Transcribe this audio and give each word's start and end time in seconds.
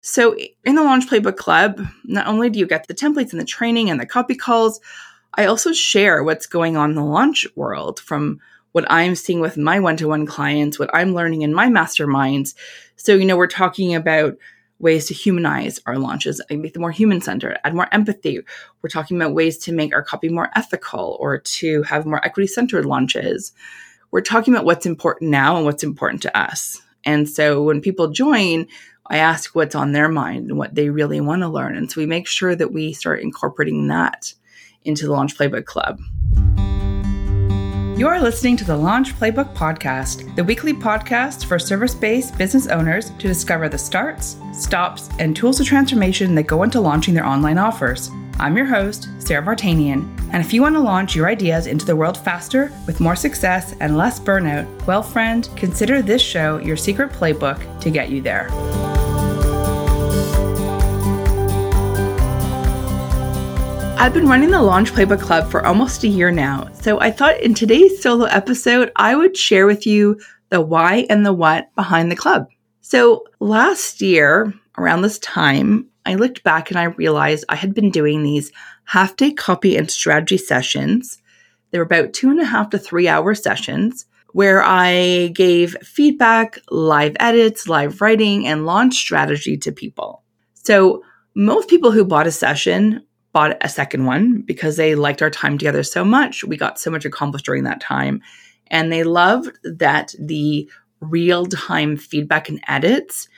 So, 0.00 0.36
in 0.64 0.76
the 0.76 0.84
Launch 0.84 1.08
Playbook 1.08 1.36
Club, 1.36 1.84
not 2.04 2.26
only 2.26 2.50
do 2.50 2.58
you 2.58 2.66
get 2.66 2.86
the 2.86 2.94
templates 2.94 3.32
and 3.32 3.40
the 3.40 3.44
training 3.44 3.90
and 3.90 4.00
the 4.00 4.06
copy 4.06 4.34
calls, 4.34 4.80
I 5.34 5.46
also 5.46 5.72
share 5.72 6.22
what's 6.22 6.46
going 6.46 6.76
on 6.76 6.90
in 6.90 6.96
the 6.96 7.04
launch 7.04 7.46
world 7.56 8.00
from 8.00 8.40
what 8.72 8.84
I'm 8.90 9.14
seeing 9.14 9.40
with 9.40 9.56
my 9.56 9.80
one 9.80 9.96
to 9.96 10.08
one 10.08 10.26
clients, 10.26 10.78
what 10.78 10.90
I'm 10.94 11.14
learning 11.14 11.42
in 11.42 11.54
my 11.54 11.66
masterminds. 11.66 12.54
So, 12.96 13.14
you 13.14 13.24
know, 13.24 13.36
we're 13.36 13.48
talking 13.48 13.94
about 13.94 14.36
ways 14.78 15.06
to 15.06 15.14
humanize 15.14 15.80
our 15.86 15.98
launches 15.98 16.40
make 16.50 16.72
them 16.72 16.82
more 16.82 16.92
human 16.92 17.20
centered, 17.20 17.58
add 17.64 17.74
more 17.74 17.92
empathy. 17.92 18.40
We're 18.82 18.90
talking 18.90 19.16
about 19.16 19.34
ways 19.34 19.58
to 19.58 19.72
make 19.72 19.92
our 19.92 20.02
copy 20.02 20.28
more 20.28 20.50
ethical 20.54 21.16
or 21.20 21.38
to 21.38 21.82
have 21.82 22.06
more 22.06 22.24
equity 22.24 22.46
centered 22.46 22.84
launches. 22.84 23.52
We're 24.10 24.20
talking 24.20 24.54
about 24.54 24.64
what's 24.64 24.86
important 24.86 25.30
now 25.30 25.56
and 25.56 25.64
what's 25.64 25.82
important 25.82 26.22
to 26.22 26.38
us. 26.38 26.80
And 27.04 27.28
so 27.28 27.62
when 27.62 27.80
people 27.80 28.08
join, 28.08 28.66
I 29.10 29.18
ask 29.18 29.54
what's 29.54 29.74
on 29.74 29.92
their 29.92 30.08
mind 30.08 30.50
and 30.50 30.58
what 30.58 30.74
they 30.74 30.90
really 30.90 31.20
want 31.20 31.40
to 31.42 31.48
learn. 31.48 31.76
And 31.76 31.90
so 31.90 32.00
we 32.00 32.06
make 32.06 32.26
sure 32.26 32.54
that 32.54 32.72
we 32.72 32.92
start 32.92 33.22
incorporating 33.22 33.88
that 33.88 34.34
into 34.84 35.06
the 35.06 35.12
Launch 35.12 35.36
Playbook 35.36 35.64
Club. 35.64 35.98
You 37.98 38.06
are 38.06 38.20
listening 38.20 38.56
to 38.58 38.64
the 38.64 38.76
Launch 38.76 39.14
Playbook 39.14 39.56
Podcast, 39.56 40.36
the 40.36 40.44
weekly 40.44 40.72
podcast 40.72 41.46
for 41.46 41.58
service 41.58 41.94
based 41.94 42.36
business 42.36 42.68
owners 42.68 43.10
to 43.10 43.26
discover 43.26 43.68
the 43.68 43.78
starts, 43.78 44.36
stops, 44.52 45.08
and 45.18 45.34
tools 45.34 45.58
of 45.58 45.66
transformation 45.66 46.34
that 46.34 46.44
go 46.44 46.62
into 46.62 46.78
launching 46.78 47.14
their 47.14 47.26
online 47.26 47.58
offers. 47.58 48.10
I'm 48.38 48.56
your 48.56 48.66
host, 48.66 49.08
Sara 49.18 49.44
Vartanian, 49.44 50.16
and 50.32 50.44
if 50.44 50.52
you 50.52 50.62
want 50.62 50.76
to 50.76 50.80
launch 50.80 51.16
your 51.16 51.28
ideas 51.28 51.66
into 51.66 51.84
the 51.84 51.96
world 51.96 52.16
faster 52.18 52.70
with 52.86 53.00
more 53.00 53.16
success 53.16 53.74
and 53.80 53.96
less 53.96 54.20
burnout, 54.20 54.86
well, 54.86 55.02
friend, 55.02 55.48
consider 55.56 56.02
this 56.02 56.22
show 56.22 56.58
your 56.58 56.76
secret 56.76 57.10
playbook 57.10 57.80
to 57.80 57.90
get 57.90 58.10
you 58.10 58.20
there. 58.20 58.48
I've 64.00 64.14
been 64.14 64.28
running 64.28 64.52
the 64.52 64.62
Launch 64.62 64.92
Playbook 64.92 65.20
Club 65.20 65.50
for 65.50 65.66
almost 65.66 66.04
a 66.04 66.08
year 66.08 66.30
now, 66.30 66.68
so 66.72 67.00
I 67.00 67.10
thought 67.10 67.40
in 67.40 67.52
today's 67.52 68.00
solo 68.00 68.26
episode, 68.26 68.92
I 68.94 69.16
would 69.16 69.36
share 69.36 69.66
with 69.66 69.88
you 69.88 70.20
the 70.50 70.60
why 70.60 71.04
and 71.10 71.26
the 71.26 71.32
what 71.32 71.74
behind 71.74 72.10
the 72.10 72.16
club. 72.16 72.46
So 72.80 73.24
last 73.40 74.00
year, 74.00 74.54
around 74.78 75.02
this 75.02 75.18
time, 75.18 75.88
I 76.06 76.14
looked 76.14 76.44
back 76.44 76.70
and 76.70 76.78
I 76.78 76.84
realized 76.84 77.44
I 77.48 77.56
had 77.56 77.74
been 77.74 77.90
doing 77.90 78.22
these 78.22 78.52
half 78.84 79.16
day 79.16 79.32
copy 79.32 79.76
and 79.76 79.90
strategy 79.90 80.38
sessions. 80.38 81.18
They 81.72 81.78
were 81.78 81.84
about 81.84 82.12
two 82.12 82.30
and 82.30 82.40
a 82.40 82.44
half 82.44 82.70
to 82.70 82.78
three 82.78 83.08
hour 83.08 83.34
sessions 83.34 84.06
where 84.32 84.62
I 84.62 85.32
gave 85.34 85.76
feedback, 85.82 86.60
live 86.70 87.16
edits, 87.18 87.66
live 87.66 88.00
writing, 88.00 88.46
and 88.46 88.64
launch 88.64 88.94
strategy 88.94 89.56
to 89.56 89.72
people. 89.72 90.22
So 90.54 91.02
most 91.34 91.68
people 91.68 91.90
who 91.90 92.04
bought 92.04 92.28
a 92.28 92.32
session 92.32 93.02
bought 93.32 93.56
a 93.60 93.68
second 93.68 94.04
one 94.06 94.42
because 94.42 94.76
they 94.76 94.94
liked 94.94 95.22
our 95.22 95.30
time 95.30 95.58
together 95.58 95.82
so 95.82 96.04
much. 96.04 96.44
We 96.44 96.56
got 96.56 96.78
so 96.78 96.90
much 96.90 97.04
accomplished 97.04 97.44
during 97.44 97.64
that 97.64 97.80
time. 97.80 98.22
And 98.68 98.92
they 98.92 99.04
loved 99.04 99.58
that 99.62 100.14
the 100.18 100.68
real 101.00 101.46
time 101.46 101.96
feedback 101.96 102.48
and 102.48 102.60
edits 102.68 103.28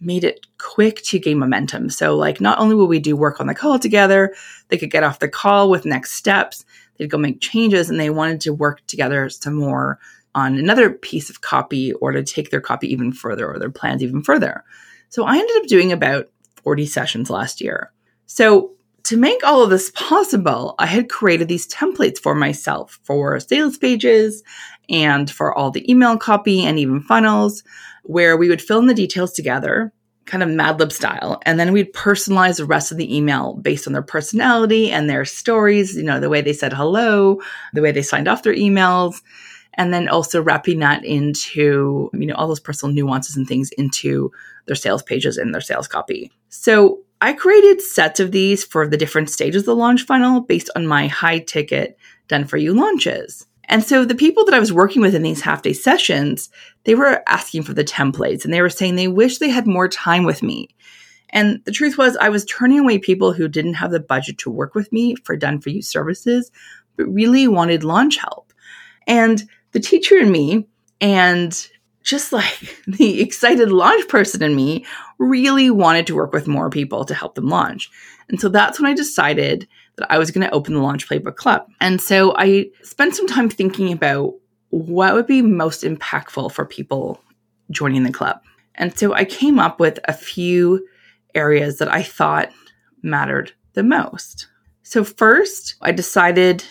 made 0.00 0.24
it 0.24 0.46
quick 0.58 1.02
to 1.02 1.18
gain 1.18 1.38
momentum. 1.38 1.90
So, 1.90 2.16
like, 2.16 2.40
not 2.40 2.58
only 2.58 2.74
will 2.74 2.86
we 2.86 3.00
do 3.00 3.16
work 3.16 3.40
on 3.40 3.46
the 3.46 3.54
call 3.54 3.78
together, 3.78 4.34
they 4.68 4.78
could 4.78 4.90
get 4.90 5.02
off 5.02 5.18
the 5.18 5.28
call 5.28 5.70
with 5.70 5.84
next 5.84 6.12
steps, 6.12 6.64
they'd 6.96 7.10
go 7.10 7.18
make 7.18 7.40
changes, 7.40 7.90
and 7.90 7.98
they 7.98 8.10
wanted 8.10 8.40
to 8.42 8.52
work 8.54 8.86
together 8.86 9.28
some 9.28 9.54
more 9.54 9.98
on 10.34 10.56
another 10.56 10.90
piece 10.90 11.30
of 11.30 11.40
copy 11.40 11.92
or 11.94 12.12
to 12.12 12.22
take 12.22 12.50
their 12.50 12.60
copy 12.60 12.90
even 12.92 13.12
further 13.12 13.50
or 13.50 13.58
their 13.58 13.70
plans 13.70 14.02
even 14.02 14.22
further. 14.22 14.62
So, 15.08 15.24
I 15.24 15.36
ended 15.36 15.56
up 15.56 15.66
doing 15.66 15.90
about 15.90 16.30
40 16.62 16.86
sessions 16.86 17.30
last 17.30 17.60
year. 17.60 17.92
So, 18.26 18.72
to 19.04 19.16
make 19.16 19.42
all 19.44 19.62
of 19.62 19.70
this 19.70 19.90
possible, 19.94 20.74
I 20.78 20.86
had 20.86 21.08
created 21.08 21.48
these 21.48 21.66
templates 21.68 22.18
for 22.18 22.34
myself 22.34 22.98
for 23.04 23.38
sales 23.40 23.78
pages 23.78 24.42
and 24.88 25.30
for 25.30 25.56
all 25.56 25.70
the 25.70 25.90
email 25.90 26.16
copy 26.16 26.64
and 26.64 26.78
even 26.78 27.00
funnels, 27.00 27.62
where 28.04 28.36
we 28.36 28.48
would 28.48 28.62
fill 28.62 28.78
in 28.78 28.86
the 28.86 28.94
details 28.94 29.32
together, 29.32 29.92
kind 30.24 30.42
of 30.42 30.48
Mad 30.48 30.78
Lib 30.78 30.92
style, 30.92 31.40
and 31.44 31.58
then 31.58 31.72
we'd 31.72 31.94
personalize 31.94 32.58
the 32.58 32.64
rest 32.64 32.92
of 32.92 32.98
the 32.98 33.16
email 33.16 33.54
based 33.54 33.86
on 33.86 33.92
their 33.92 34.02
personality 34.02 34.90
and 34.90 35.08
their 35.08 35.24
stories, 35.24 35.96
you 35.96 36.02
know, 36.02 36.20
the 36.20 36.28
way 36.28 36.40
they 36.40 36.52
said 36.52 36.72
hello, 36.72 37.40
the 37.72 37.82
way 37.82 37.92
they 37.92 38.02
signed 38.02 38.28
off 38.28 38.42
their 38.42 38.54
emails, 38.54 39.22
and 39.74 39.92
then 39.92 40.08
also 40.08 40.42
wrapping 40.42 40.80
that 40.80 41.04
into, 41.04 42.10
you 42.12 42.26
know, 42.26 42.34
all 42.34 42.48
those 42.48 42.60
personal 42.60 42.94
nuances 42.94 43.36
and 43.36 43.46
things 43.46 43.70
into 43.78 44.30
their 44.66 44.76
sales 44.76 45.02
pages 45.02 45.38
and 45.38 45.54
their 45.54 45.60
sales 45.60 45.88
copy. 45.88 46.32
So 46.48 47.00
I 47.20 47.32
created 47.32 47.80
sets 47.80 48.20
of 48.20 48.32
these 48.32 48.64
for 48.64 48.86
the 48.86 48.96
different 48.96 49.30
stages 49.30 49.62
of 49.62 49.66
the 49.66 49.76
launch 49.76 50.02
funnel 50.02 50.40
based 50.40 50.70
on 50.76 50.86
my 50.86 51.08
high 51.08 51.40
ticket 51.40 51.98
done 52.28 52.44
for 52.44 52.56
you 52.56 52.74
launches. 52.74 53.46
And 53.64 53.84
so 53.84 54.04
the 54.04 54.14
people 54.14 54.44
that 54.44 54.54
I 54.54 54.60
was 54.60 54.72
working 54.72 55.02
with 55.02 55.14
in 55.14 55.22
these 55.22 55.42
half 55.42 55.62
day 55.62 55.72
sessions, 55.72 56.48
they 56.84 56.94
were 56.94 57.22
asking 57.26 57.64
for 57.64 57.74
the 57.74 57.84
templates 57.84 58.44
and 58.44 58.54
they 58.54 58.62
were 58.62 58.70
saying 58.70 58.94
they 58.94 59.08
wish 59.08 59.38
they 59.38 59.50
had 59.50 59.66
more 59.66 59.88
time 59.88 60.24
with 60.24 60.42
me. 60.42 60.68
And 61.30 61.62
the 61.64 61.72
truth 61.72 61.98
was, 61.98 62.16
I 62.16 62.30
was 62.30 62.46
turning 62.46 62.78
away 62.78 62.98
people 62.98 63.32
who 63.34 63.48
didn't 63.48 63.74
have 63.74 63.90
the 63.90 64.00
budget 64.00 64.38
to 64.38 64.50
work 64.50 64.74
with 64.74 64.90
me 64.92 65.14
for 65.16 65.36
done 65.36 65.60
for 65.60 65.68
you 65.68 65.82
services, 65.82 66.50
but 66.96 67.04
really 67.12 67.46
wanted 67.46 67.84
launch 67.84 68.16
help. 68.16 68.52
And 69.06 69.44
the 69.72 69.80
teacher 69.80 70.16
in 70.16 70.32
me 70.32 70.66
and 71.00 71.68
just 72.02 72.32
like 72.32 72.82
the 72.86 73.20
excited 73.20 73.70
launch 73.70 74.08
person 74.08 74.42
in 74.42 74.56
me 74.56 74.86
really 75.18 75.70
wanted 75.70 76.06
to 76.06 76.14
work 76.14 76.32
with 76.32 76.46
more 76.46 76.70
people 76.70 77.04
to 77.04 77.14
help 77.14 77.34
them 77.34 77.48
launch. 77.48 77.90
And 78.28 78.40
so 78.40 78.48
that's 78.48 78.78
when 78.78 78.90
I 78.90 78.94
decided 78.94 79.66
that 79.96 80.10
I 80.12 80.18
was 80.18 80.30
going 80.30 80.46
to 80.46 80.54
open 80.54 80.74
the 80.74 80.80
Launch 80.80 81.08
Playbook 81.08 81.36
Club. 81.36 81.66
And 81.80 82.00
so 82.00 82.34
I 82.36 82.70
spent 82.82 83.16
some 83.16 83.26
time 83.26 83.50
thinking 83.50 83.92
about 83.92 84.34
what 84.70 85.14
would 85.14 85.26
be 85.26 85.42
most 85.42 85.82
impactful 85.82 86.52
for 86.52 86.64
people 86.64 87.20
joining 87.70 88.04
the 88.04 88.12
club. 88.12 88.40
And 88.74 88.96
so 88.96 89.12
I 89.12 89.24
came 89.24 89.58
up 89.58 89.80
with 89.80 89.98
a 90.04 90.12
few 90.12 90.86
areas 91.34 91.78
that 91.78 91.92
I 91.92 92.02
thought 92.02 92.50
mattered 93.02 93.52
the 93.72 93.82
most. 93.82 94.48
So, 94.82 95.04
first, 95.04 95.74
I 95.82 95.92
decided 95.92 96.64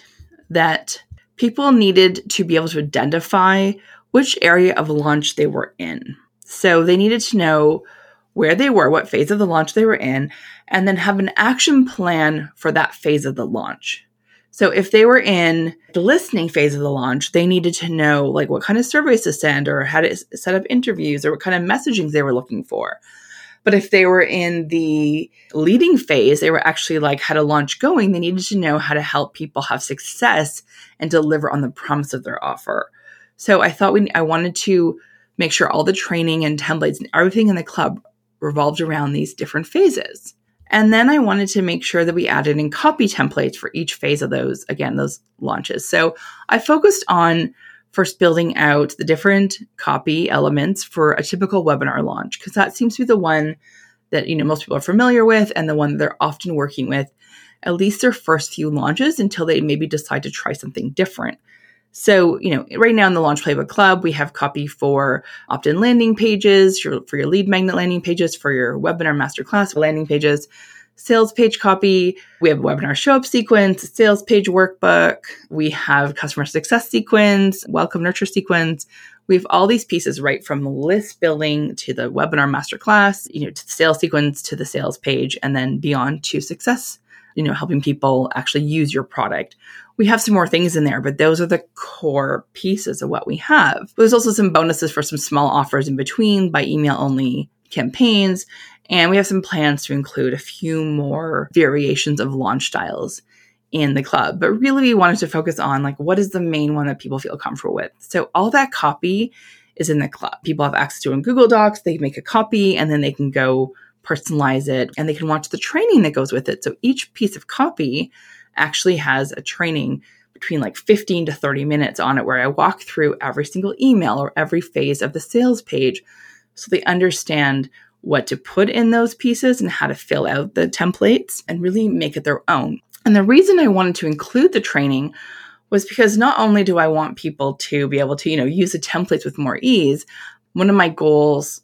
that 0.50 1.02
people 1.36 1.72
needed 1.72 2.28
to 2.32 2.44
be 2.44 2.56
able 2.56 2.68
to 2.70 2.80
identify 2.80 3.74
which 4.12 4.38
area 4.42 4.74
of 4.74 4.90
launch 4.90 5.36
they 5.36 5.48
were 5.48 5.76
in. 5.78 6.16
So 6.44 6.84
they 6.84 6.98
needed 6.98 7.22
to 7.22 7.38
know 7.38 7.84
where 8.38 8.54
they 8.54 8.70
were, 8.70 8.88
what 8.88 9.10
phase 9.10 9.32
of 9.32 9.40
the 9.40 9.48
launch 9.48 9.74
they 9.74 9.84
were 9.84 9.96
in, 9.96 10.32
and 10.68 10.88
then 10.88 10.96
have 10.96 11.18
an 11.18 11.32
action 11.36 11.88
plan 11.88 12.52
for 12.56 12.72
that 12.72 12.94
phase 12.94 13.26
of 13.26 13.36
the 13.36 13.48
launch. 13.48 14.06
So 14.52 14.70
if 14.70 14.92
they 14.92 15.06
were 15.06 15.20
in 15.20 15.76
the 15.96 16.02
listening 16.02 16.48
phase 16.48 16.76
of 16.76 16.82
the 16.82 16.92
launch, 16.92 17.32
they 17.32 17.48
needed 17.48 17.74
to 17.76 17.90
know 17.90 18.30
like 18.30 18.48
what 18.48 18.62
kind 18.62 18.78
of 18.78 18.86
surveys 18.86 19.22
to 19.22 19.34
send 19.34 19.68
or 19.68 19.84
how 19.84 20.02
to 20.02 20.16
set 20.36 20.54
up 20.54 20.64
interviews 20.70 21.26
or 21.26 21.32
what 21.32 21.40
kind 21.40 21.56
of 21.56 21.68
messaging 21.68 22.12
they 22.12 22.22
were 22.22 22.34
looking 22.34 22.64
for. 22.64 23.00
But 23.64 23.74
if 23.74 23.90
they 23.90 24.06
were 24.06 24.22
in 24.22 24.68
the 24.68 25.32
leading 25.56 25.98
phase, 25.98 26.40
they 26.40 26.52
were 26.52 26.66
actually 26.66 27.00
like 27.00 27.20
had 27.20 27.38
a 27.38 27.44
launch 27.44 27.80
going, 27.80 28.12
they 28.12 28.20
needed 28.20 28.46
to 28.46 28.60
know 28.60 28.78
how 28.78 28.94
to 28.94 29.02
help 29.02 29.34
people 29.34 29.64
have 29.64 29.82
success 29.82 30.62
and 31.00 31.10
deliver 31.10 31.50
on 31.50 31.62
the 31.62 31.72
promise 31.72 32.14
of 32.14 32.24
their 32.24 32.44
offer. 32.44 32.92
So 33.36 33.64
I 33.64 33.72
thought 33.72 33.94
we, 33.94 34.12
I 34.12 34.22
wanted 34.22 34.56
to 34.58 35.00
make 35.40 35.52
sure 35.52 35.72
all 35.72 35.84
the 35.84 35.92
training 35.92 36.46
and 36.46 36.60
templates 36.60 37.00
and 37.00 37.10
everything 37.16 37.48
in 37.48 37.56
the 37.56 37.64
club 37.64 38.00
revolved 38.40 38.82
around 38.82 39.14
these 39.14 39.34
different 39.34 39.68
phases. 39.68 40.34
And 40.70 40.92
then 40.92 41.10
I 41.10 41.20
wanted 41.20 41.48
to 41.50 41.62
make 41.62 41.84
sure 41.84 42.04
that 42.04 42.16
we 42.16 42.28
added 42.28 42.58
in 42.58 42.70
copy 42.70 43.08
templates 43.08 43.56
for 43.56 43.72
each 43.74 43.94
phase 43.94 44.22
of 44.22 44.30
those, 44.30 44.66
again, 44.68 44.98
those 44.98 45.20
launches. 45.40 45.88
So 45.88 46.16
I 46.50 46.60
focused 46.60 47.06
on 47.08 47.54
first 47.92 48.20
building 48.20 48.56
out 48.58 48.94
the 48.98 49.06
different 49.06 49.56
copy 49.78 50.30
elements 50.30 50.84
for 50.84 51.14
a 51.14 51.24
typical 51.24 51.64
webinar 51.64 52.04
launch, 52.04 52.40
because 52.40 52.54
that 52.54 52.76
seems 52.76 52.96
to 52.96 53.04
be 53.04 53.08
the 53.08 53.18
one 53.18 53.56
that, 54.10 54.28
you 54.28 54.36
know, 54.36 54.44
most 54.44 54.64
people 54.64 54.76
are 54.78 54.82
familiar 54.82 55.24
with 55.24 55.52
and 55.56 55.70
the 55.70 55.76
one 55.76 55.98
they're 55.98 56.22
often 56.22 56.56
working 56.56 56.90
with 56.90 57.12
at 57.64 57.74
least 57.74 58.02
their 58.02 58.12
first 58.12 58.54
few 58.54 58.70
launches 58.70 59.20
until 59.20 59.46
they 59.46 59.62
maybe 59.62 59.88
decide 59.88 60.24
to 60.24 60.30
try 60.30 60.54
something 60.54 60.92
different. 60.92 61.40
So, 62.00 62.40
you 62.40 62.52
know, 62.52 62.64
right 62.78 62.94
now 62.94 63.08
in 63.08 63.16
the 63.16 63.22
Launch 63.22 63.44
Playbook 63.44 63.70
Club, 63.70 64.04
we 64.04 64.12
have 64.12 64.34
copy 64.34 64.68
for 64.68 65.24
opt 65.50 65.66
in 65.66 65.80
landing 65.80 66.16
pages, 66.16 66.86
your, 66.86 67.02
for 67.08 67.18
your 67.18 67.26
lead 67.26 67.48
magnet 67.48 67.74
landing 67.74 68.02
pages, 68.02 68.36
for 68.36 68.52
your 68.52 68.78
webinar 68.78 69.18
masterclass 69.18 69.76
landing 69.76 70.06
pages, 70.06 70.48
sales 70.96 71.34
page 71.34 71.58
copy. 71.58 72.16
We 72.40 72.50
have 72.50 72.60
webinar 72.60 72.96
show 72.96 73.16
up 73.16 73.26
sequence, 73.26 73.92
sales 73.92 74.22
page 74.22 74.46
workbook. 74.46 75.24
We 75.50 75.72
have 75.72 76.14
customer 76.14 76.46
success 76.46 76.88
sequence, 76.88 77.66
welcome 77.68 78.04
nurture 78.04 78.28
sequence. 78.28 78.86
We 79.26 79.34
have 79.34 79.48
all 79.50 79.66
these 79.66 79.84
pieces 79.84 80.22
right 80.22 80.46
from 80.46 80.68
list 80.68 81.20
building 81.20 81.76
to 81.78 81.96
the 81.96 82.12
webinar 82.12 82.48
masterclass, 82.48 83.28
you 83.34 83.46
know, 83.46 83.50
to 83.50 83.66
the 83.66 83.72
sales 83.72 83.98
sequence 83.98 84.44
to 84.44 84.56
the 84.56 84.66
sales 84.66 85.00
page, 85.00 85.36
and 85.42 85.56
then 85.56 85.80
beyond 85.80 86.24
to 86.26 86.42
success 86.42 87.00
you 87.38 87.44
know, 87.44 87.54
helping 87.54 87.80
people 87.80 88.32
actually 88.34 88.64
use 88.64 88.92
your 88.92 89.04
product. 89.04 89.56
We 89.98 90.06
have 90.06 90.22
some 90.22 90.36
more 90.36 90.48
things 90.48 90.76
in 90.76 90.84
there, 90.84 91.02
but 91.02 91.18
those 91.18 91.42
are 91.42 91.48
the 91.48 91.64
core 91.74 92.46
pieces 92.54 93.02
of 93.02 93.10
what 93.10 93.26
we 93.26 93.38
have. 93.38 93.92
There's 93.98 94.14
also 94.14 94.32
some 94.32 94.52
bonuses 94.52 94.92
for 94.92 95.02
some 95.02 95.18
small 95.18 95.48
offers 95.48 95.88
in 95.88 95.96
between 95.96 96.52
by 96.52 96.64
email 96.64 96.96
only 96.98 97.50
campaigns 97.70 98.46
And 98.90 99.12
we 99.12 99.18
have 99.18 99.28
some 99.28 99.42
plans 99.42 99.84
to 99.86 99.94
include 99.94 100.34
a 100.34 100.38
few 100.38 100.86
more 100.86 101.50
variations 101.54 102.20
of 102.20 102.34
launch 102.34 102.68
styles 102.68 103.22
in 103.72 103.96
the 103.96 104.04
club. 104.04 104.40
But 104.40 104.54
really, 104.54 104.84
we 104.84 104.94
wanted 104.94 105.20
to 105.20 105.28
focus 105.28 105.60
on 105.60 105.84
like 105.84 106.00
what 106.00 106.20
is 106.20 106.32
the 106.32 106.40
main 106.40 106.74
one 106.74 106.88
that 106.88 107.00
people 107.00 107.20
feel 107.20 107.38
comfortable 107.38 107.76
with. 107.76 107.92
So 108.00 108.30
all 108.34 108.50
that 108.52 108.72
copy 108.72 109.34
is 109.76 109.90
in 109.90 110.00
the 110.00 110.08
club. 110.08 110.36
People 110.44 110.64
have 110.64 110.74
access 110.74 111.02
to 111.02 111.12
it 111.12 111.16
in 111.16 111.22
Google 111.22 111.48
Docs. 111.48 111.82
They 111.82 111.98
make 111.98 112.18
a 112.18 112.22
copy 112.22 112.78
and 112.78 112.90
then 112.90 113.02
they 113.02 113.12
can 113.12 113.30
go 113.30 113.74
personalize 114.04 114.70
it 114.70 114.92
and 114.98 115.10
they 115.10 115.14
can 115.14 115.28
watch 115.28 115.50
the 115.50 115.58
training 115.58 116.04
that 116.04 116.14
goes 116.14 116.32
with 116.32 116.48
it. 116.48 116.64
So 116.64 116.76
each 116.82 117.14
piece 117.14 117.36
of 117.36 117.48
copy 117.48 118.12
actually 118.58 118.98
has 118.98 119.32
a 119.32 119.42
training 119.42 120.04
between 120.34 120.60
like 120.60 120.78
15 120.78 121.26
to 121.28 121.32
30 121.32 121.66
minutes 121.66 122.00
on 122.00 122.18
it 122.18 122.26
where 122.26 122.40
I 122.40 122.48
walk 122.48 122.82
through 122.82 123.18
every 123.22 123.46
single 123.46 123.76
email 123.82 124.20
or 124.20 124.34
every 124.36 124.62
phase 124.62 125.02
of 125.02 125.14
the 125.14 125.20
sales 125.20 125.62
page 125.62 126.04
so 126.56 126.70
they 126.70 126.84
understand 126.84 127.70
what 128.02 128.28
to 128.28 128.38
put 128.38 128.70
in 128.70 128.92
those 128.92 129.16
pieces 129.16 129.60
and 129.62 129.70
how 129.70 129.88
to 129.88 129.96
fill 129.96 130.28
out 130.28 130.54
the 130.54 130.68
templates 130.68 131.44
and 131.48 131.62
really 131.62 131.90
make 131.90 132.16
it 132.16 132.24
their 132.24 132.42
own. 132.50 132.80
And 133.06 133.16
the 133.16 133.24
reason 133.24 133.60
I 133.60 133.68
wanted 133.68 133.96
to 133.96 134.08
include 134.08 134.54
the 134.54 134.62
training 134.62 135.14
was 135.70 135.86
because 135.86 136.18
not 136.18 136.40
only 136.40 136.64
do 136.64 136.78
I 136.78 136.88
want 136.88 137.18
people 137.18 137.56
to 137.56 137.88
be 137.88 138.00
able 138.00 138.16
to, 138.18 138.30
you 138.30 138.38
know, 138.38 138.46
use 138.46 138.72
the 138.72 138.80
templates 138.80 139.26
with 139.26 139.38
more 139.38 139.60
ease, 139.62 140.06
one 140.54 140.70
of 140.70 140.76
my 140.76 140.90
goals 140.90 141.62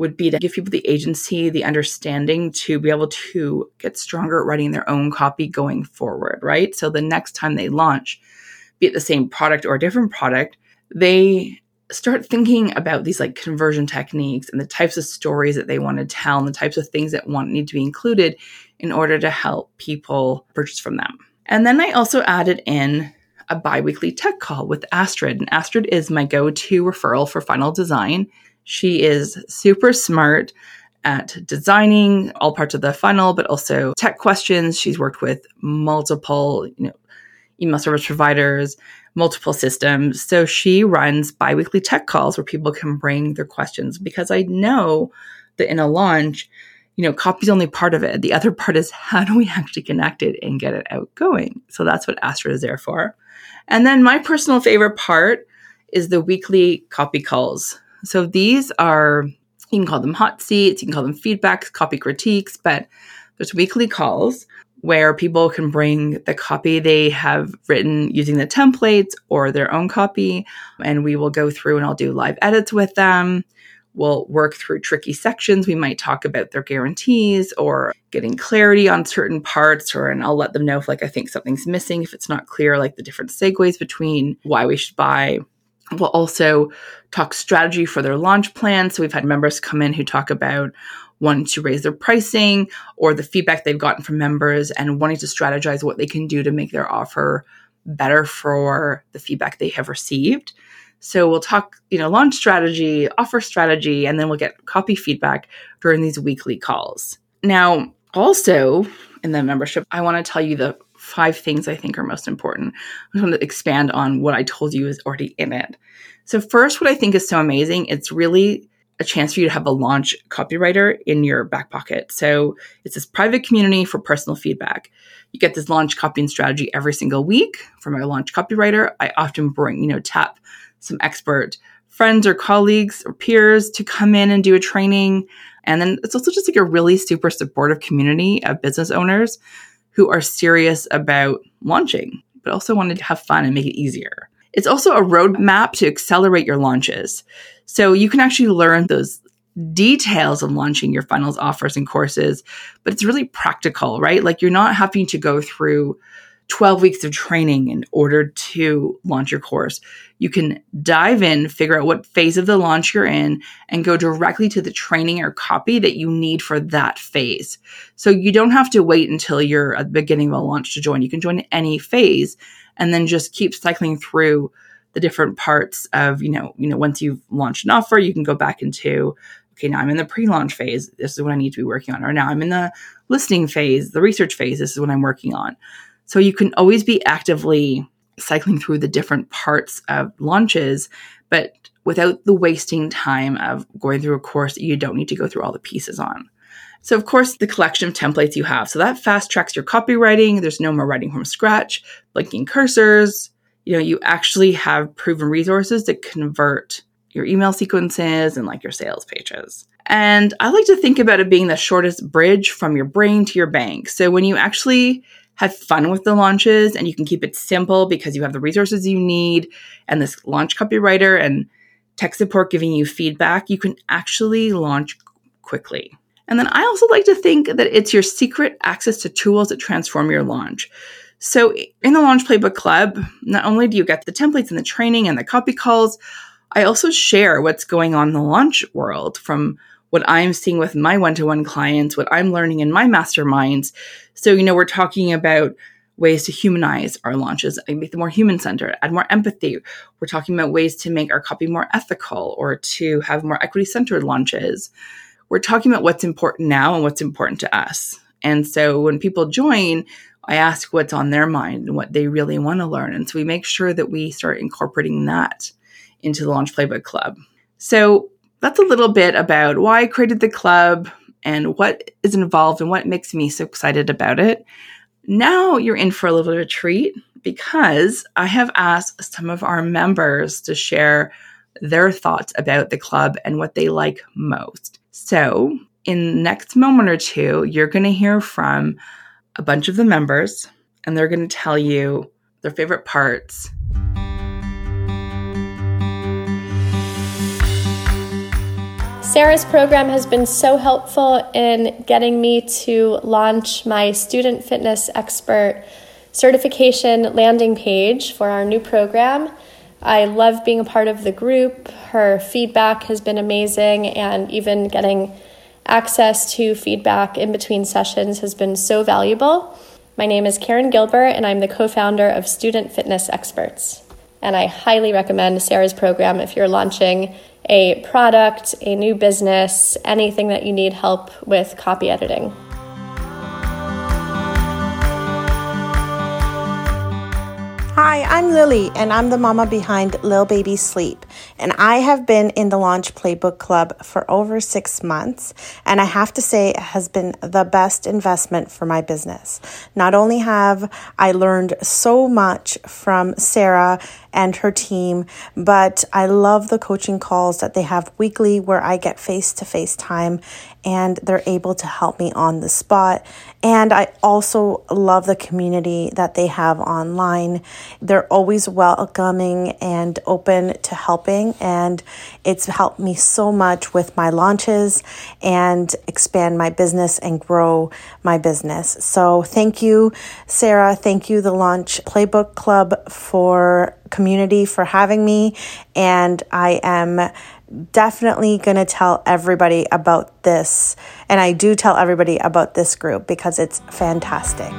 would 0.00 0.16
be 0.16 0.30
to 0.30 0.38
give 0.38 0.52
people 0.52 0.70
the 0.70 0.86
agency, 0.88 1.50
the 1.50 1.62
understanding 1.62 2.50
to 2.50 2.78
be 2.78 2.88
able 2.88 3.08
to 3.08 3.70
get 3.76 3.98
stronger 3.98 4.40
at 4.40 4.46
writing 4.46 4.70
their 4.70 4.88
own 4.88 5.10
copy 5.10 5.46
going 5.46 5.84
forward, 5.84 6.40
right? 6.42 6.74
So 6.74 6.88
the 6.88 7.02
next 7.02 7.32
time 7.32 7.54
they 7.54 7.68
launch, 7.68 8.18
be 8.78 8.86
it 8.86 8.94
the 8.94 9.00
same 9.00 9.28
product 9.28 9.66
or 9.66 9.74
a 9.74 9.78
different 9.78 10.10
product, 10.10 10.56
they 10.94 11.60
start 11.92 12.24
thinking 12.24 12.74
about 12.78 13.04
these 13.04 13.20
like 13.20 13.34
conversion 13.34 13.86
techniques 13.86 14.48
and 14.48 14.58
the 14.58 14.66
types 14.66 14.96
of 14.96 15.04
stories 15.04 15.54
that 15.56 15.66
they 15.66 15.78
want 15.78 15.98
to 15.98 16.06
tell 16.06 16.38
and 16.38 16.48
the 16.48 16.52
types 16.52 16.78
of 16.78 16.88
things 16.88 17.12
that 17.12 17.28
want 17.28 17.50
need 17.50 17.68
to 17.68 17.74
be 17.74 17.82
included 17.82 18.38
in 18.78 18.92
order 18.92 19.18
to 19.18 19.28
help 19.28 19.70
people 19.76 20.46
purchase 20.54 20.78
from 20.78 20.96
them. 20.96 21.18
And 21.44 21.66
then 21.66 21.78
I 21.78 21.90
also 21.90 22.22
added 22.22 22.62
in 22.64 23.12
a 23.50 23.56
biweekly 23.56 24.12
tech 24.12 24.38
call 24.38 24.66
with 24.66 24.84
Astrid. 24.92 25.40
And 25.40 25.52
Astrid 25.52 25.88
is 25.92 26.08
my 26.08 26.24
go-to 26.24 26.84
referral 26.84 27.28
for 27.28 27.42
final 27.42 27.70
design. 27.70 28.28
She 28.70 29.02
is 29.02 29.36
super 29.48 29.92
smart 29.92 30.52
at 31.02 31.36
designing 31.44 32.30
all 32.36 32.54
parts 32.54 32.72
of 32.72 32.82
the 32.82 32.92
funnel, 32.92 33.34
but 33.34 33.46
also 33.46 33.94
tech 33.96 34.18
questions. 34.18 34.78
She's 34.78 34.96
worked 34.96 35.20
with 35.20 35.44
multiple, 35.60 36.68
you 36.76 36.86
know, 36.86 36.92
email 37.60 37.80
service 37.80 38.06
providers, 38.06 38.76
multiple 39.16 39.52
systems. 39.52 40.22
So 40.22 40.44
she 40.46 40.84
runs 40.84 41.32
biweekly 41.32 41.80
tech 41.80 42.06
calls 42.06 42.38
where 42.38 42.44
people 42.44 42.70
can 42.70 42.96
bring 42.96 43.34
their 43.34 43.44
questions 43.44 43.98
because 43.98 44.30
I 44.30 44.42
know 44.42 45.10
that 45.56 45.68
in 45.68 45.80
a 45.80 45.88
launch, 45.88 46.48
you 46.94 47.02
know, 47.02 47.12
copy 47.12 47.42
is 47.42 47.48
only 47.48 47.66
part 47.66 47.92
of 47.92 48.04
it. 48.04 48.22
The 48.22 48.32
other 48.32 48.52
part 48.52 48.76
is 48.76 48.92
how 48.92 49.24
do 49.24 49.36
we 49.36 49.48
actually 49.48 49.82
connect 49.82 50.22
it 50.22 50.38
and 50.44 50.60
get 50.60 50.74
it 50.74 50.86
out 50.90 51.12
going? 51.16 51.60
So 51.66 51.82
that's 51.82 52.06
what 52.06 52.22
Astrid 52.22 52.54
is 52.54 52.60
there 52.60 52.78
for. 52.78 53.16
And 53.66 53.84
then 53.84 54.04
my 54.04 54.18
personal 54.18 54.60
favorite 54.60 54.96
part 54.96 55.48
is 55.92 56.08
the 56.08 56.20
weekly 56.20 56.84
copy 56.90 57.20
calls. 57.20 57.80
So 58.04 58.26
these 58.26 58.70
are, 58.78 59.24
you 59.70 59.78
can 59.78 59.86
call 59.86 60.00
them 60.00 60.14
hot 60.14 60.40
seats, 60.40 60.82
you 60.82 60.86
can 60.86 60.94
call 60.94 61.02
them 61.02 61.16
feedbacks, 61.16 61.72
copy 61.72 61.98
critiques, 61.98 62.56
but 62.56 62.86
there's 63.36 63.54
weekly 63.54 63.88
calls 63.88 64.46
where 64.82 65.12
people 65.14 65.50
can 65.50 65.70
bring 65.70 66.22
the 66.24 66.34
copy 66.34 66.78
they 66.78 67.10
have 67.10 67.54
written 67.68 68.10
using 68.10 68.38
the 68.38 68.46
templates 68.46 69.12
or 69.28 69.52
their 69.52 69.72
own 69.72 69.88
copy. 69.88 70.46
And 70.82 71.04
we 71.04 71.16
will 71.16 71.30
go 71.30 71.50
through 71.50 71.76
and 71.76 71.84
I'll 71.84 71.94
do 71.94 72.12
live 72.12 72.38
edits 72.40 72.72
with 72.72 72.94
them. 72.94 73.44
We'll 73.92 74.24
work 74.26 74.54
through 74.54 74.80
tricky 74.80 75.12
sections. 75.12 75.66
We 75.66 75.74
might 75.74 75.98
talk 75.98 76.24
about 76.24 76.52
their 76.52 76.62
guarantees 76.62 77.52
or 77.54 77.92
getting 78.10 78.36
clarity 78.36 78.88
on 78.88 79.04
certain 79.04 79.42
parts, 79.42 79.94
or 79.94 80.08
and 80.08 80.22
I'll 80.22 80.36
let 80.36 80.52
them 80.52 80.64
know 80.64 80.78
if 80.78 80.88
like 80.88 81.02
I 81.02 81.08
think 81.08 81.28
something's 81.28 81.66
missing, 81.66 82.02
if 82.02 82.14
it's 82.14 82.28
not 82.28 82.46
clear, 82.46 82.78
like 82.78 82.96
the 82.96 83.02
different 83.02 83.32
segues 83.32 83.78
between 83.78 84.36
why 84.44 84.64
we 84.64 84.76
should 84.76 84.96
buy. 84.96 85.40
We'll 85.92 86.10
also 86.10 86.70
talk 87.10 87.34
strategy 87.34 87.84
for 87.84 88.02
their 88.02 88.16
launch 88.16 88.54
plan. 88.54 88.90
So 88.90 89.02
we've 89.02 89.12
had 89.12 89.24
members 89.24 89.60
come 89.60 89.82
in 89.82 89.92
who 89.92 90.04
talk 90.04 90.30
about 90.30 90.72
wanting 91.18 91.44
to 91.44 91.60
raise 91.60 91.82
their 91.82 91.92
pricing 91.92 92.68
or 92.96 93.12
the 93.12 93.22
feedback 93.22 93.64
they've 93.64 93.78
gotten 93.78 94.02
from 94.02 94.16
members 94.18 94.70
and 94.70 95.00
wanting 95.00 95.18
to 95.18 95.26
strategize 95.26 95.82
what 95.82 95.98
they 95.98 96.06
can 96.06 96.26
do 96.26 96.42
to 96.42 96.50
make 96.50 96.72
their 96.72 96.90
offer 96.90 97.44
better 97.86 98.24
for 98.24 99.04
the 99.12 99.18
feedback 99.18 99.58
they 99.58 99.68
have 99.68 99.88
received. 99.88 100.52
So 101.00 101.28
we'll 101.28 101.40
talk, 101.40 101.76
you 101.90 101.98
know, 101.98 102.08
launch 102.08 102.34
strategy, 102.34 103.08
offer 103.18 103.40
strategy, 103.40 104.06
and 104.06 104.20
then 104.20 104.28
we'll 104.28 104.38
get 104.38 104.66
copy 104.66 104.94
feedback 104.94 105.48
during 105.80 106.02
these 106.02 106.20
weekly 106.20 106.56
calls. 106.56 107.18
Now, 107.42 107.92
also 108.14 108.86
in 109.22 109.32
the 109.32 109.42
membership, 109.42 109.84
I 109.90 110.02
want 110.02 110.24
to 110.24 110.30
tell 110.30 110.42
you 110.42 110.56
the 110.56 110.78
five 111.10 111.36
things 111.36 111.66
I 111.66 111.74
think 111.74 111.98
are 111.98 112.04
most 112.04 112.28
important. 112.28 112.74
I 112.74 113.18
just 113.18 113.22
want 113.24 113.34
to 113.34 113.42
expand 113.42 113.90
on 113.92 114.22
what 114.22 114.34
I 114.34 114.44
told 114.44 114.72
you 114.72 114.86
is 114.86 115.00
already 115.04 115.34
in 115.38 115.52
it. 115.52 115.76
So 116.24 116.40
first, 116.40 116.80
what 116.80 116.88
I 116.88 116.94
think 116.94 117.14
is 117.14 117.28
so 117.28 117.40
amazing, 117.40 117.86
it's 117.86 118.12
really 118.12 118.68
a 119.00 119.04
chance 119.04 119.34
for 119.34 119.40
you 119.40 119.46
to 119.46 119.52
have 119.52 119.66
a 119.66 119.70
launch 119.70 120.14
copywriter 120.28 120.98
in 121.06 121.24
your 121.24 121.42
back 121.42 121.70
pocket. 121.70 122.12
So 122.12 122.56
it's 122.84 122.94
this 122.94 123.06
private 123.06 123.44
community 123.44 123.84
for 123.84 123.98
personal 123.98 124.36
feedback. 124.36 124.90
You 125.32 125.40
get 125.40 125.54
this 125.54 125.68
launch 125.68 125.96
copy 125.96 126.20
and 126.20 126.30
strategy 126.30 126.72
every 126.74 126.92
single 126.92 127.24
week 127.24 127.56
from 127.80 128.00
a 128.00 128.06
launch 128.06 128.32
copywriter. 128.32 128.92
I 129.00 129.10
often 129.16 129.48
bring, 129.48 129.82
you 129.82 129.88
know, 129.88 130.00
tap 130.00 130.38
some 130.80 130.98
expert 131.00 131.56
friends 131.88 132.26
or 132.26 132.34
colleagues 132.34 133.02
or 133.04 133.12
peers 133.12 133.70
to 133.70 133.84
come 133.84 134.14
in 134.14 134.30
and 134.30 134.44
do 134.44 134.54
a 134.54 134.60
training. 134.60 135.26
And 135.64 135.80
then 135.80 135.98
it's 136.04 136.14
also 136.14 136.30
just 136.30 136.48
like 136.48 136.56
a 136.56 136.64
really 136.64 136.96
super 136.96 137.30
supportive 137.30 137.80
community 137.80 138.44
of 138.44 138.62
business 138.62 138.90
owners 138.90 139.38
who 140.00 140.10
are 140.10 140.22
serious 140.22 140.88
about 140.92 141.42
launching, 141.62 142.22
but 142.42 142.54
also 142.54 142.74
wanted 142.74 142.96
to 142.96 143.04
have 143.04 143.20
fun 143.20 143.44
and 143.44 143.52
make 143.52 143.66
it 143.66 143.78
easier. 143.78 144.30
It's 144.54 144.66
also 144.66 144.96
a 144.96 145.04
roadmap 145.04 145.72
to 145.72 145.86
accelerate 145.86 146.46
your 146.46 146.56
launches. 146.56 147.22
So 147.66 147.92
you 147.92 148.08
can 148.08 148.18
actually 148.18 148.48
learn 148.48 148.86
those 148.86 149.20
details 149.74 150.42
of 150.42 150.52
launching 150.52 150.90
your 150.90 151.02
funnels, 151.02 151.36
offers, 151.36 151.76
and 151.76 151.86
courses, 151.86 152.42
but 152.82 152.94
it's 152.94 153.04
really 153.04 153.26
practical, 153.26 154.00
right? 154.00 154.24
Like 154.24 154.40
you're 154.40 154.50
not 154.50 154.74
having 154.74 155.04
to 155.08 155.18
go 155.18 155.42
through 155.42 155.98
12 156.50 156.82
weeks 156.82 157.04
of 157.04 157.12
training 157.12 157.68
in 157.68 157.84
order 157.92 158.28
to 158.28 158.98
launch 159.04 159.30
your 159.30 159.40
course. 159.40 159.80
You 160.18 160.28
can 160.28 160.62
dive 160.82 161.22
in, 161.22 161.48
figure 161.48 161.78
out 161.78 161.86
what 161.86 162.04
phase 162.04 162.36
of 162.36 162.46
the 162.46 162.58
launch 162.58 162.92
you're 162.92 163.06
in, 163.06 163.40
and 163.68 163.84
go 163.84 163.96
directly 163.96 164.48
to 164.50 164.60
the 164.60 164.72
training 164.72 165.22
or 165.22 165.30
copy 165.30 165.78
that 165.78 165.96
you 165.96 166.10
need 166.10 166.42
for 166.42 166.60
that 166.60 166.98
phase. 166.98 167.58
So 167.96 168.10
you 168.10 168.32
don't 168.32 168.50
have 168.50 168.68
to 168.70 168.82
wait 168.82 169.08
until 169.08 169.40
you're 169.40 169.74
at 169.76 169.86
the 169.86 169.92
beginning 169.92 170.28
of 170.28 170.34
a 170.34 170.44
launch 170.44 170.74
to 170.74 170.80
join. 170.80 171.02
You 171.02 171.08
can 171.08 171.20
join 171.20 171.40
any 171.52 171.78
phase 171.78 172.36
and 172.76 172.92
then 172.92 173.06
just 173.06 173.32
keep 173.32 173.54
cycling 173.54 173.98
through 173.98 174.52
the 174.92 175.00
different 175.00 175.38
parts 175.38 175.86
of, 175.92 176.20
you 176.20 176.30
know, 176.30 176.52
you 176.58 176.68
know, 176.68 176.76
once 176.76 177.00
you've 177.00 177.20
launched 177.30 177.64
an 177.64 177.70
offer, 177.70 177.98
you 177.98 178.12
can 178.12 178.24
go 178.24 178.34
back 178.34 178.60
into, 178.60 179.14
okay, 179.52 179.68
now 179.68 179.78
I'm 179.78 179.90
in 179.90 179.96
the 179.96 180.04
pre-launch 180.04 180.54
phase. 180.54 180.90
This 180.98 181.12
is 181.12 181.22
what 181.22 181.32
I 181.32 181.36
need 181.36 181.52
to 181.52 181.60
be 181.60 181.64
working 181.64 181.94
on. 181.94 182.04
Or 182.04 182.12
now 182.12 182.26
I'm 182.26 182.42
in 182.42 182.48
the 182.48 182.72
listing 183.08 183.46
phase, 183.46 183.92
the 183.92 184.00
research 184.00 184.34
phase. 184.34 184.58
This 184.58 184.72
is 184.72 184.80
what 184.80 184.90
I'm 184.90 185.02
working 185.02 185.32
on. 185.32 185.56
So 186.10 186.18
you 186.18 186.32
can 186.32 186.52
always 186.54 186.82
be 186.82 187.04
actively 187.06 187.88
cycling 188.18 188.58
through 188.58 188.78
the 188.78 188.88
different 188.88 189.30
parts 189.30 189.80
of 189.86 190.12
launches, 190.18 190.88
but 191.28 191.52
without 191.84 192.24
the 192.24 192.34
wasting 192.34 192.90
time 192.90 193.36
of 193.36 193.64
going 193.78 194.00
through 194.00 194.16
a 194.16 194.18
course 194.20 194.54
that 194.54 194.64
you 194.64 194.76
don't 194.76 194.96
need 194.96 195.06
to 195.10 195.14
go 195.14 195.28
through 195.28 195.42
all 195.42 195.52
the 195.52 195.60
pieces 195.60 196.00
on. 196.00 196.28
So, 196.82 196.96
of 196.96 197.04
course, 197.04 197.36
the 197.36 197.46
collection 197.46 197.86
of 197.86 197.94
templates 197.94 198.34
you 198.34 198.42
have. 198.42 198.68
So 198.68 198.80
that 198.80 198.98
fast 198.98 199.30
tracks 199.30 199.54
your 199.54 199.64
copywriting. 199.64 200.40
There's 200.40 200.58
no 200.58 200.72
more 200.72 200.84
writing 200.84 201.12
from 201.12 201.24
scratch, 201.24 201.80
blinking 202.12 202.46
cursors. 202.46 203.30
You 203.64 203.74
know, 203.74 203.78
you 203.78 204.00
actually 204.02 204.50
have 204.50 204.96
proven 204.96 205.28
resources 205.28 205.84
that 205.84 206.02
convert 206.02 206.82
your 207.12 207.24
email 207.24 207.52
sequences 207.52 208.36
and 208.36 208.48
like 208.48 208.64
your 208.64 208.72
sales 208.72 209.04
pages. 209.04 209.64
And 209.86 210.34
I 210.40 210.50
like 210.50 210.66
to 210.66 210.76
think 210.76 210.98
about 210.98 211.20
it 211.20 211.30
being 211.30 211.46
the 211.46 211.56
shortest 211.56 212.10
bridge 212.10 212.50
from 212.50 212.74
your 212.74 212.84
brain 212.84 213.24
to 213.26 213.38
your 213.38 213.46
bank. 213.46 213.88
So 213.88 214.10
when 214.10 214.24
you 214.24 214.36
actually 214.36 215.04
have 215.34 215.56
fun 215.56 215.90
with 215.90 216.04
the 216.04 216.14
launches 216.14 216.76
and 216.76 216.86
you 216.86 216.94
can 216.94 217.04
keep 217.04 217.24
it 217.24 217.34
simple 217.34 217.86
because 217.86 218.14
you 218.14 218.22
have 218.22 218.32
the 218.32 218.40
resources 218.40 218.86
you 218.86 218.98
need 218.98 219.48
and 219.88 220.02
this 220.02 220.22
launch 220.26 220.56
copywriter 220.56 221.20
and 221.20 221.48
tech 221.96 222.14
support 222.14 222.50
giving 222.50 222.72
you 222.72 222.84
feedback, 222.86 223.48
you 223.50 223.58
can 223.58 223.74
actually 223.88 224.52
launch 224.52 224.98
quickly. 225.42 225.96
And 226.28 226.38
then 226.38 226.46
I 226.46 226.62
also 226.62 226.86
like 226.86 227.04
to 227.06 227.14
think 227.14 227.48
that 227.48 227.66
it's 227.66 227.92
your 227.92 228.02
secret 228.02 228.56
access 228.62 228.98
to 228.98 229.08
tools 229.08 229.48
that 229.48 229.58
transform 229.58 230.10
your 230.10 230.22
launch. 230.22 230.70
So 231.18 231.54
in 231.82 231.92
the 231.92 232.00
Launch 232.00 232.24
Playbook 232.24 232.54
Club, 232.54 232.98
not 233.22 233.44
only 233.44 233.68
do 233.68 233.76
you 233.76 233.84
get 233.84 234.06
the 234.06 234.12
templates 234.12 234.48
and 234.48 234.58
the 234.58 234.62
training 234.62 235.08
and 235.08 235.18
the 235.18 235.24
copy 235.24 235.52
calls, 235.52 235.98
I 236.52 236.62
also 236.62 236.90
share 236.90 237.42
what's 237.42 237.64
going 237.64 237.94
on 237.94 238.08
in 238.08 238.14
the 238.14 238.22
launch 238.22 238.64
world 238.72 239.18
from 239.18 239.58
what 239.90 240.08
I'm 240.08 240.32
seeing 240.32 240.58
with 240.58 240.74
my 240.74 240.98
one 240.98 241.14
to 241.16 241.26
one 241.26 241.44
clients, 241.44 241.96
what 241.96 242.12
I'm 242.12 242.32
learning 242.32 242.60
in 242.60 242.72
my 242.72 242.86
masterminds. 242.86 243.72
So, 244.14 244.32
you 244.32 244.42
know, 244.42 244.54
we're 244.54 244.64
talking 244.64 245.12
about 245.12 245.54
ways 245.96 246.24
to 246.24 246.32
humanize 246.32 246.96
our 247.04 247.14
launches 247.14 247.58
make 247.68 247.90
them 247.90 248.00
more 248.00 248.08
human 248.08 248.38
centered, 248.38 248.76
add 248.80 248.92
more 248.92 249.06
empathy. 249.10 249.58
We're 250.00 250.08
talking 250.08 250.34
about 250.34 250.52
ways 250.52 250.76
to 250.76 250.90
make 250.90 251.12
our 251.12 251.20
copy 251.20 251.46
more 251.46 251.68
ethical 251.74 252.34
or 252.38 252.56
to 252.56 253.00
have 253.02 253.22
more 253.22 253.42
equity 253.42 253.66
centered 253.66 254.02
launches 254.02 254.70
we're 255.30 255.38
talking 255.38 255.72
about 255.72 255.84
what's 255.84 256.04
important 256.04 256.50
now 256.50 256.74
and 256.74 256.82
what's 256.82 257.00
important 257.00 257.40
to 257.40 257.56
us. 257.56 257.98
And 258.22 258.46
so 258.46 258.80
when 258.80 258.98
people 258.98 259.26
join, 259.26 259.86
I 260.24 260.34
ask 260.34 260.72
what's 260.72 260.92
on 260.92 261.08
their 261.08 261.26
mind 261.26 261.68
and 261.68 261.76
what 261.76 261.92
they 261.92 262.08
really 262.08 262.38
want 262.38 262.58
to 262.60 262.66
learn. 262.66 262.94
And 262.94 263.08
so 263.08 263.18
we 263.18 263.24
make 263.24 263.46
sure 263.46 263.72
that 263.72 263.90
we 263.90 264.10
start 264.10 264.38
incorporating 264.38 265.06
that 265.06 265.50
into 266.02 266.24
the 266.24 266.30
Launch 266.30 266.54
Playbook 266.54 266.82
Club. 266.82 267.16
So 267.56 268.09
that's 268.40 268.58
a 268.58 268.64
little 268.64 268.92
bit 268.92 269.14
about 269.14 269.58
why 269.58 269.82
I 269.82 269.86
created 269.86 270.20
the 270.20 270.28
club 270.28 270.88
and 271.22 271.58
what 271.58 271.90
is 272.02 272.14
involved 272.14 272.60
and 272.60 272.70
what 272.70 272.86
makes 272.86 273.14
me 273.14 273.28
so 273.28 273.44
excited 273.44 273.90
about 273.90 274.18
it. 274.18 274.44
Now 275.06 275.56
you're 275.56 275.76
in 275.76 275.90
for 275.90 276.06
a 276.06 276.12
little 276.12 276.36
a 276.36 276.46
treat 276.46 276.94
because 277.22 278.04
I 278.16 278.26
have 278.26 278.50
asked 278.54 279.12
some 279.12 279.28
of 279.28 279.42
our 279.42 279.62
members 279.62 280.40
to 280.42 280.54
share 280.54 281.12
their 281.60 281.92
thoughts 281.92 282.32
about 282.38 282.70
the 282.70 282.78
club 282.78 283.16
and 283.24 283.38
what 283.38 283.54
they 283.54 283.68
like 283.68 284.00
most. 284.14 284.78
So, 284.92 285.58
in 285.84 286.16
the 286.16 286.22
next 286.22 286.56
moment 286.56 286.88
or 286.88 286.96
two, 286.96 287.44
you're 287.44 287.66
going 287.66 287.84
to 287.84 287.92
hear 287.92 288.20
from 288.20 288.76
a 289.36 289.42
bunch 289.42 289.68
of 289.68 289.76
the 289.76 289.84
members 289.84 290.46
and 290.84 290.96
they're 290.96 291.08
going 291.08 291.26
to 291.26 291.36
tell 291.36 291.58
you 291.58 292.10
their 292.42 292.50
favorite 292.50 292.84
parts 292.84 293.50
Sara's 299.10 299.44
program 299.44 299.88
has 299.88 300.06
been 300.06 300.24
so 300.24 300.56
helpful 300.56 301.28
in 301.34 301.82
getting 301.84 302.20
me 302.20 302.42
to 302.42 303.00
launch 303.02 303.66
my 303.66 303.90
student 303.90 304.44
fitness 304.44 304.88
expert 304.94 305.64
certification 306.12 307.02
landing 307.16 307.56
page 307.56 308.12
for 308.12 308.28
our 308.28 308.44
new 308.44 308.60
program. 308.60 309.28
I 309.82 310.04
love 310.04 310.44
being 310.44 310.60
a 310.60 310.64
part 310.64 310.86
of 310.86 311.02
the 311.02 311.10
group. 311.10 311.66
Her 311.90 312.20
feedback 312.20 312.84
has 312.84 313.00
been 313.00 313.18
amazing, 313.18 313.88
and 313.88 314.30
even 314.30 314.68
getting 314.68 315.10
access 315.66 316.32
to 316.36 316.54
feedback 316.54 317.18
in 317.18 317.32
between 317.32 317.64
sessions 317.64 318.20
has 318.20 318.36
been 318.36 318.54
so 318.54 318.84
valuable. 318.84 319.58
My 319.98 320.06
name 320.06 320.24
is 320.24 320.38
Karen 320.38 320.70
Gilbert, 320.70 321.08
and 321.16 321.26
I'm 321.26 321.40
the 321.40 321.48
co 321.48 321.66
founder 321.66 322.08
of 322.08 322.28
Student 322.28 322.70
Fitness 322.70 323.08
Experts. 323.08 323.82
And 324.22 324.36
I 324.36 324.46
highly 324.46 324.92
recommend 324.92 325.42
Sara's 325.42 325.72
program 325.72 326.20
if 326.20 326.36
you're 326.36 326.48
launching 326.48 327.14
a 327.48 327.80
product, 327.90 328.54
a 328.60 328.76
new 328.76 328.94
business, 328.94 329.76
anything 329.84 330.28
that 330.28 330.44
you 330.44 330.52
need 330.52 330.72
help 330.72 331.10
with 331.26 331.56
copy 331.56 331.90
editing. 331.90 332.32
Hi, 337.82 338.02
I'm 338.02 338.30
Lily, 338.30 338.70
and 338.76 338.92
I'm 338.92 339.08
the 339.08 339.16
mama 339.16 339.46
behind 339.46 339.96
Lil 340.04 340.26
Baby 340.26 340.54
Sleep. 340.56 341.06
And 341.38 341.50
I 341.52 341.76
have 341.76 342.06
been 342.06 342.28
in 342.28 342.50
the 342.50 342.58
Launch 342.58 342.94
Playbook 342.94 343.38
Club 343.38 343.82
for 343.82 344.08
over 344.10 344.38
six 344.38 344.82
months, 344.82 345.32
and 345.64 345.80
I 345.80 345.84
have 345.84 346.12
to 346.12 346.20
say 346.20 346.50
it 346.50 346.58
has 346.58 346.88
been 346.88 347.14
the 347.22 347.44
best 347.44 347.86
investment 347.86 348.50
for 348.50 348.66
my 348.66 348.82
business. 348.82 349.40
Not 349.74 349.94
only 349.94 350.18
have 350.18 350.70
I 350.98 351.12
learned 351.12 351.54
so 351.62 352.06
much 352.06 352.58
from 352.66 353.14
Sara 353.16 353.80
and 354.12 354.36
her 354.36 354.50
team, 354.50 355.06
but 355.34 355.84
I 355.90 356.04
love 356.06 356.48
the 356.48 356.58
coaching 356.58 356.98
calls 356.98 357.40
that 357.40 357.54
they 357.54 357.62
have 357.62 357.92
weekly 357.96 358.40
where 358.40 358.62
I 358.62 358.76
get 358.76 358.98
face 358.98 359.32
to 359.34 359.44
face 359.44 359.76
time 359.76 360.20
and 360.64 360.98
they're 361.02 361.22
able 361.26 361.54
to 361.54 361.66
help 361.66 361.98
me 361.98 362.12
on 362.12 362.40
the 362.40 362.48
spot. 362.48 363.06
And 363.42 363.72
I 363.72 363.92
also 364.02 364.64
love 364.70 365.06
the 365.06 365.16
community 365.16 365.90
that 365.94 366.14
they 366.14 366.26
have 366.26 366.60
online. 366.60 367.42
They're 367.80 368.06
always 368.06 368.48
welcoming 368.48 369.52
and 369.60 369.98
open 370.06 370.60
to 370.60 370.74
helping, 370.74 371.34
and 371.40 371.82
it's 372.24 372.46
helped 372.46 372.78
me 372.78 372.94
so 372.94 373.32
much 373.32 373.74
with 373.74 373.96
my 373.96 374.10
launches 374.10 374.82
and 375.22 375.74
expand 375.86 376.38
my 376.38 376.50
business 376.50 376.98
and 376.98 377.20
grow 377.20 377.70
my 378.02 378.18
business. 378.18 378.76
So, 378.84 379.22
thank 379.22 379.62
you, 379.62 379.92
Sara. 380.26 380.74
Thank 380.74 381.10
you, 381.10 381.20
the 381.20 381.32
Launch 381.32 381.80
Playbook 381.84 382.34
Club, 382.34 382.90
for 382.90 383.76
community 383.90 384.44
for 384.44 384.64
having 384.64 385.04
me. 385.04 385.34
And 385.74 386.22
I 386.30 386.60
am 386.62 387.10
definitely 387.72 388.38
going 388.38 388.56
to 388.56 388.64
tell 388.64 389.02
everybody 389.06 389.66
about 389.70 390.22
this. 390.22 390.76
And 391.08 391.20
I 391.20 391.32
do 391.32 391.54
tell 391.54 391.76
everybody 391.76 392.18
about 392.18 392.54
this 392.54 392.76
group 392.76 393.06
because 393.06 393.38
it's 393.38 393.60
fantastic. 393.70 394.52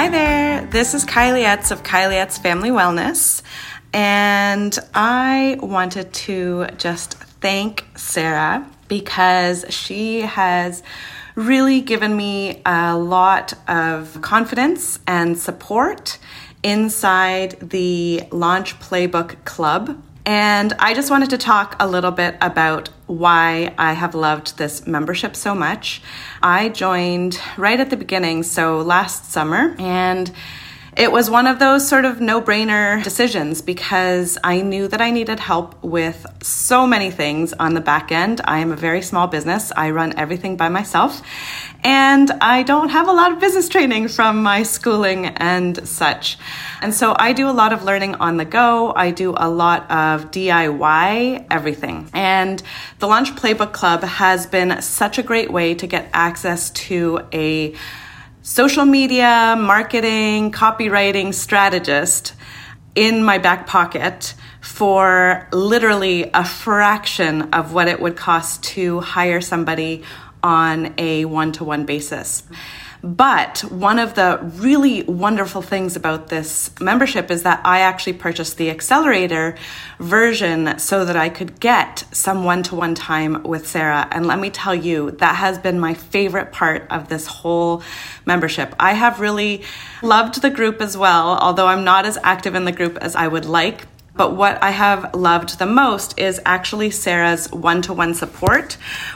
Hi 0.00 0.08
there, 0.08 0.64
this 0.64 0.94
is 0.94 1.04
Kylie 1.04 1.44
Etz 1.44 1.70
of 1.70 1.82
Kylie 1.82 2.14
Etz 2.14 2.40
Family 2.40 2.70
Wellness. 2.70 3.42
And 3.92 4.78
I 4.94 5.58
wanted 5.60 6.14
to 6.24 6.68
just 6.78 7.16
thank 7.42 7.84
Sara 7.96 8.66
because 8.88 9.66
she 9.68 10.22
has 10.22 10.82
really 11.34 11.82
given 11.82 12.16
me 12.16 12.62
a 12.64 12.96
lot 12.96 13.52
of 13.68 14.22
confidence 14.22 15.00
and 15.06 15.36
support 15.36 16.16
inside 16.62 17.58
the 17.60 18.22
Launch 18.30 18.80
Playbook 18.80 19.44
Club. 19.44 20.02
And 20.26 20.72
I 20.78 20.94
just 20.94 21.10
wanted 21.10 21.30
to 21.30 21.38
talk 21.38 21.76
a 21.80 21.88
little 21.88 22.10
bit 22.10 22.36
about 22.40 22.88
why 23.06 23.74
I 23.78 23.94
have 23.94 24.14
loved 24.14 24.58
this 24.58 24.86
membership 24.86 25.34
so 25.34 25.54
much. 25.54 26.02
I 26.42 26.68
joined 26.68 27.40
right 27.56 27.80
at 27.80 27.90
the 27.90 27.96
beginning, 27.96 28.42
so 28.42 28.80
last 28.80 29.32
summer, 29.32 29.74
and 29.78 30.30
it 31.00 31.10
was 31.10 31.30
one 31.30 31.46
of 31.46 31.58
those 31.58 31.88
sort 31.88 32.04
of 32.04 32.20
no 32.20 32.42
brainer 32.42 33.02
decisions 33.02 33.62
because 33.62 34.36
I 34.44 34.60
knew 34.60 34.86
that 34.86 35.00
I 35.00 35.10
needed 35.10 35.40
help 35.40 35.82
with 35.82 36.26
so 36.42 36.86
many 36.86 37.10
things 37.10 37.54
on 37.54 37.72
the 37.72 37.80
back 37.80 38.12
end. 38.12 38.42
I 38.44 38.58
am 38.58 38.70
a 38.70 38.76
very 38.76 39.00
small 39.00 39.26
business, 39.26 39.72
I 39.74 39.92
run 39.92 40.18
everything 40.18 40.58
by 40.58 40.68
myself, 40.68 41.22
and 41.82 42.30
I 42.42 42.64
don't 42.64 42.90
have 42.90 43.08
a 43.08 43.12
lot 43.12 43.32
of 43.32 43.40
business 43.40 43.70
training 43.70 44.08
from 44.08 44.42
my 44.42 44.62
schooling 44.62 45.24
and 45.24 45.88
such. 45.88 46.36
And 46.82 46.92
so 46.92 47.16
I 47.18 47.32
do 47.32 47.48
a 47.48 47.56
lot 47.62 47.72
of 47.72 47.82
learning 47.82 48.16
on 48.16 48.36
the 48.36 48.44
go. 48.44 48.92
I 48.94 49.10
do 49.10 49.32
a 49.34 49.48
lot 49.48 49.90
of 49.90 50.30
DIY 50.30 51.46
everything. 51.50 52.10
And 52.12 52.62
the 52.98 53.06
Launch 53.06 53.34
Playbook 53.36 53.72
Club 53.72 54.02
has 54.02 54.46
been 54.46 54.82
such 54.82 55.16
a 55.16 55.22
great 55.22 55.50
way 55.50 55.74
to 55.76 55.86
get 55.86 56.10
access 56.12 56.68
to 56.88 57.20
a 57.32 57.74
social 58.50 58.84
media, 58.84 59.54
marketing, 59.56 60.50
copywriting 60.50 61.32
strategist 61.32 62.34
in 62.96 63.22
my 63.22 63.38
back 63.38 63.64
pocket 63.68 64.34
for 64.60 65.46
literally 65.52 66.28
a 66.34 66.44
fraction 66.44 67.42
of 67.54 67.72
what 67.72 67.86
it 67.86 68.00
would 68.00 68.16
cost 68.16 68.64
to 68.64 68.98
hire 68.98 69.40
somebody 69.40 70.02
on 70.42 70.92
a 70.98 71.24
one 71.26 71.52
to 71.52 71.62
one 71.62 71.84
basis. 71.86 72.42
But 73.02 73.60
one 73.60 73.98
of 73.98 74.14
the 74.14 74.38
really 74.56 75.02
wonderful 75.04 75.62
things 75.62 75.96
about 75.96 76.28
this 76.28 76.70
membership 76.80 77.30
is 77.30 77.44
that 77.44 77.60
I 77.64 77.80
actually 77.80 78.12
purchased 78.14 78.58
the 78.58 78.70
accelerator 78.70 79.56
version 79.98 80.78
so 80.78 81.04
that 81.06 81.16
I 81.16 81.30
could 81.30 81.58
get 81.60 82.04
some 82.12 82.44
one 82.44 82.62
to 82.64 82.74
one 82.74 82.94
time 82.94 83.42
with 83.42 83.66
Sara. 83.66 84.06
And 84.10 84.26
let 84.26 84.38
me 84.38 84.50
tell 84.50 84.74
you, 84.74 85.12
that 85.12 85.36
has 85.36 85.58
been 85.58 85.80
my 85.80 85.94
favorite 85.94 86.52
part 86.52 86.86
of 86.90 87.08
this 87.08 87.26
whole 87.26 87.82
membership. 88.26 88.74
I 88.78 88.92
have 88.92 89.20
really 89.20 89.62
loved 90.02 90.42
the 90.42 90.50
group 90.50 90.82
as 90.82 90.96
well, 90.96 91.38
although 91.38 91.66
I'm 91.66 91.84
not 91.84 92.04
as 92.04 92.18
active 92.22 92.54
in 92.54 92.64
the 92.64 92.72
group 92.72 92.98
as 92.98 93.16
I 93.16 93.26
would 93.26 93.46
like. 93.46 93.86
But 94.20 94.36
what 94.36 94.62
I 94.62 94.70
have 94.72 95.14
loved 95.14 95.58
the 95.58 95.64
most 95.64 96.18
is 96.18 96.42
actually 96.44 96.90
Sara's 96.90 97.50
one 97.50 97.80
to 97.80 97.94
one 97.94 98.12
support, 98.12 98.74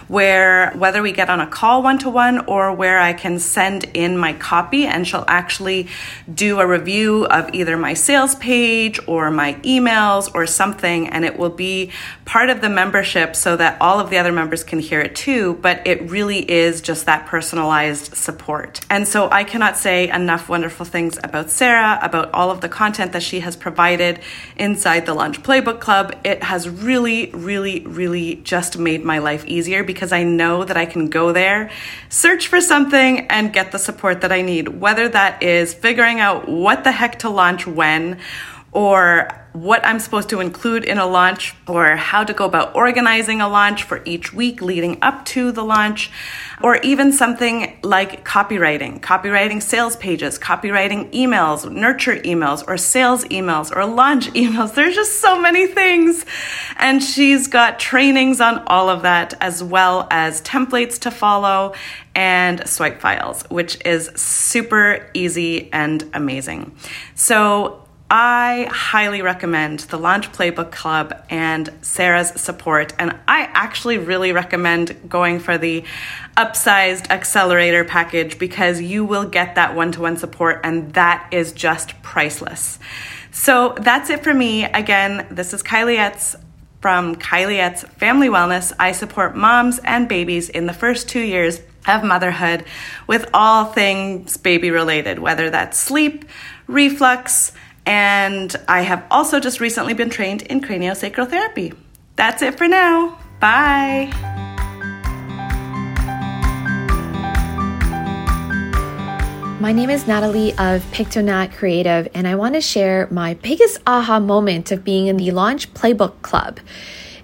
where 0.09 0.71
whether 0.77 1.03
we 1.03 1.13
get 1.13 1.29
on 1.29 1.41
a 1.41 1.47
call 1.47 1.83
one 1.83 1.99
to 1.99 2.09
one 2.09 2.47
or 2.47 2.73
where 2.73 2.99
I 2.99 3.13
can 3.13 3.39
send 3.39 3.85
in 3.93 4.17
my 4.17 4.33
copy 4.33 4.87
and 4.87 5.07
she'll 5.07 5.27
actually 5.29 5.89
do 6.33 6.59
a 6.59 6.67
review 6.67 7.27
of 7.27 7.53
either 7.53 7.77
my 7.77 7.93
sales 7.93 8.35
page 8.37 8.99
or 9.07 9.31
my 9.31 9.53
emails 9.57 10.35
or 10.35 10.47
something, 10.47 11.11
and 11.11 11.23
it 11.27 11.39
will 11.39 11.51
be 11.51 11.91
part 12.25 12.49
of 12.49 12.63
the 12.63 12.71
membership 12.71 13.37
so 13.37 13.59
that 13.59 13.77
all 13.83 14.01
of 14.01 14.09
the 14.09 14.17
other 14.17 14.33
members 14.33 14.65
can 14.65 14.79
hear 14.79 15.03
it 15.03 15.15
too. 15.15 15.53
But 15.61 15.87
it 15.87 16.11
really 16.11 16.51
is 16.51 16.81
just 16.81 17.05
that 17.05 17.27
personalized 17.27 18.17
support. 18.17 18.81
And 18.89 19.07
so 19.07 19.29
I 19.31 19.45
cannot 19.45 19.77
say 19.77 20.09
enough 20.09 20.49
wonderful 20.49 20.87
things 20.87 21.19
about 21.23 21.51
Sara, 21.51 21.99
about 22.01 22.33
all 22.33 22.51
of 22.51 22.63
the 22.63 22.71
content 22.71 23.13
that 23.13 23.23
she 23.23 23.41
has 23.41 23.55
provided 23.55 24.21
in 24.57 24.77
inside 24.95 25.07
the 25.07 25.15
Launch 25.15 25.43
Playbook 25.43 25.81
Club, 25.81 26.15
it 26.23 26.41
has 26.45 26.69
really, 26.69 27.29
really, 27.33 27.81
really 27.81 28.37
just 28.37 28.79
made 28.79 29.05
my 29.05 29.19
life 29.19 29.45
easier 29.45 29.83
because 29.83 30.13
I 30.13 30.23
know 30.23 30.63
that 30.63 30.77
I 30.77 30.87
can 30.87 31.09
go 31.09 31.33
there, 31.33 31.71
search 32.11 32.47
for 32.47 32.61
something, 32.61 33.27
and 33.27 33.53
get 33.53 33.73
the 33.73 33.79
support 33.79 34.21
that 34.21 34.31
I 34.31 34.43
need, 34.43 34.69
whether 34.69 35.09
that 35.09 35.43
is 35.43 35.75
figuring 35.75 36.21
out 36.21 36.49
what 36.49 36.85
the 36.85 36.93
heck 36.93 37.19
to 37.21 37.29
launch 37.29 37.67
when 37.67 38.21
or 38.75 39.29
what 39.55 39.87
I'm 39.87 40.01
supposed 40.01 40.31
to 40.31 40.41
include 40.41 40.83
in 40.83 40.99
a 40.99 41.07
launch 41.07 41.55
or 41.69 41.95
how 41.95 42.25
to 42.25 42.35
go 42.35 42.45
about 42.45 42.75
organizing 42.75 43.41
a 43.41 43.49
launch 43.49 43.85
for 43.85 44.03
each 44.05 44.35
week 44.35 44.61
leading 44.61 44.99
up 45.01 45.25
to 45.27 45.53
the 45.53 45.63
launch, 45.63 46.11
or 46.61 46.79
even 46.79 47.13
something 47.13 47.79
like 47.85 48.25
copywriting, 48.25 49.01
copywriting 49.01 49.63
sales 49.63 49.95
pages, 49.95 50.41
copywriting 50.41 51.09
emails, 51.13 51.71
nurture 51.71 52.17
emails, 52.17 52.65
or 52.67 52.77
sales 52.77 53.25
emails, 53.27 53.75
or 53.75 53.87
launch 53.87 54.29
emails. 54.33 54.75
There's 54.75 54.97
just 54.97 55.21
so 55.21 55.41
many 55.41 55.69
things. 55.69 56.27
And 56.77 57.01
she's 57.01 57.47
got 57.47 57.79
trainings 57.79 58.41
on 58.41 58.59
all 58.67 58.89
of 58.89 59.03
that, 59.03 59.35
as 59.41 59.63
well 59.63 60.09
as 60.11 60.43
templates 60.43 60.99
to 61.03 61.13
follow 61.13 61.75
and 62.17 62.69
swipe 62.69 63.01
files, 63.01 63.45
which 63.51 63.79
is 63.85 64.11
super 64.17 65.09
easy 65.15 65.73
and 65.73 66.11
amazing. 66.13 66.75
So 67.15 67.84
I 68.17 68.69
highly 68.71 69.23
recommend 69.23 69.81
the 69.81 69.99
Launch 69.99 70.31
Playbook 70.31 70.71
Club 70.71 71.21
and 71.31 71.69
Sara's 71.83 72.29
support. 72.41 72.93
And 72.97 73.19
I 73.27 73.51
actually 73.53 73.99
really 73.99 74.31
recommend 74.31 75.11
going 75.11 75.41
for 75.41 75.59
the 75.59 75.83
upsized 76.37 77.11
accelerator 77.11 77.83
package 77.83 78.39
because 78.39 78.81
you 78.81 79.05
will 79.05 79.25
get 79.25 79.57
that 79.57 79.75
one 79.75 79.91
to 79.91 80.01
one 80.01 80.17
support, 80.17 80.61
and 80.63 80.95
that 80.95 81.27
is 81.33 81.51
just 81.51 82.01
priceless. 82.03 82.79
So 83.33 83.75
that's 83.81 84.11
it 84.11 84.23
for 84.23 84.33
me. 84.33 84.63
Again, 84.63 85.27
this 85.33 85.53
is 85.53 85.65
Kylie 85.65 85.97
Etz 85.97 86.37
from 86.81 87.17
Kylie 87.17 87.59
Etz 87.59 87.85
Family 87.95 88.29
Wellness. 88.29 88.73
I 88.79 88.93
support 88.93 89.35
moms 89.35 89.81
and 89.81 90.09
babies 90.09 90.49
in 90.49 90.67
the 90.67 90.73
first 90.73 91.09
two 91.09 91.19
years 91.19 91.61
of 91.89 92.05
motherhood 92.05 92.65
with 93.09 93.29
all 93.35 93.65
things 93.65 94.37
baby 94.37 94.71
related, 94.71 95.19
whether 95.19 95.51
that's 95.51 95.81
sleep, 95.81 96.25
reflux, 96.69 97.51
and 97.87 98.55
I 98.69 98.83
have 98.83 99.05
also 99.11 99.41
just 99.41 99.61
recently 99.61 99.95
been 99.95 100.11
trained 100.11 100.43
in 100.43 100.61
craniosacral 100.61 101.29
therapy. 101.29 101.73
That's 102.17 102.43
it 102.43 102.57
for 102.57 102.69
now. 102.69 103.19
Bye. 103.41 104.13
My 109.61 109.73
name 109.73 109.89
is 109.89 110.07
Natalie 110.07 110.53
of 110.59 110.83
Pictonat 110.93 111.53
Creative, 111.53 112.07
and 112.13 112.29
I 112.29 112.35
want 112.35 112.55
to 112.55 112.61
share 112.61 113.09
my 113.11 113.33
biggest 113.35 113.79
aha 113.87 114.21
moment 114.21 114.71
of 114.71 114.85
being 114.85 115.07
in 115.07 115.17
the 115.17 115.31
Launch 115.31 115.73
Playbook 115.73 116.21
Club. 116.21 116.61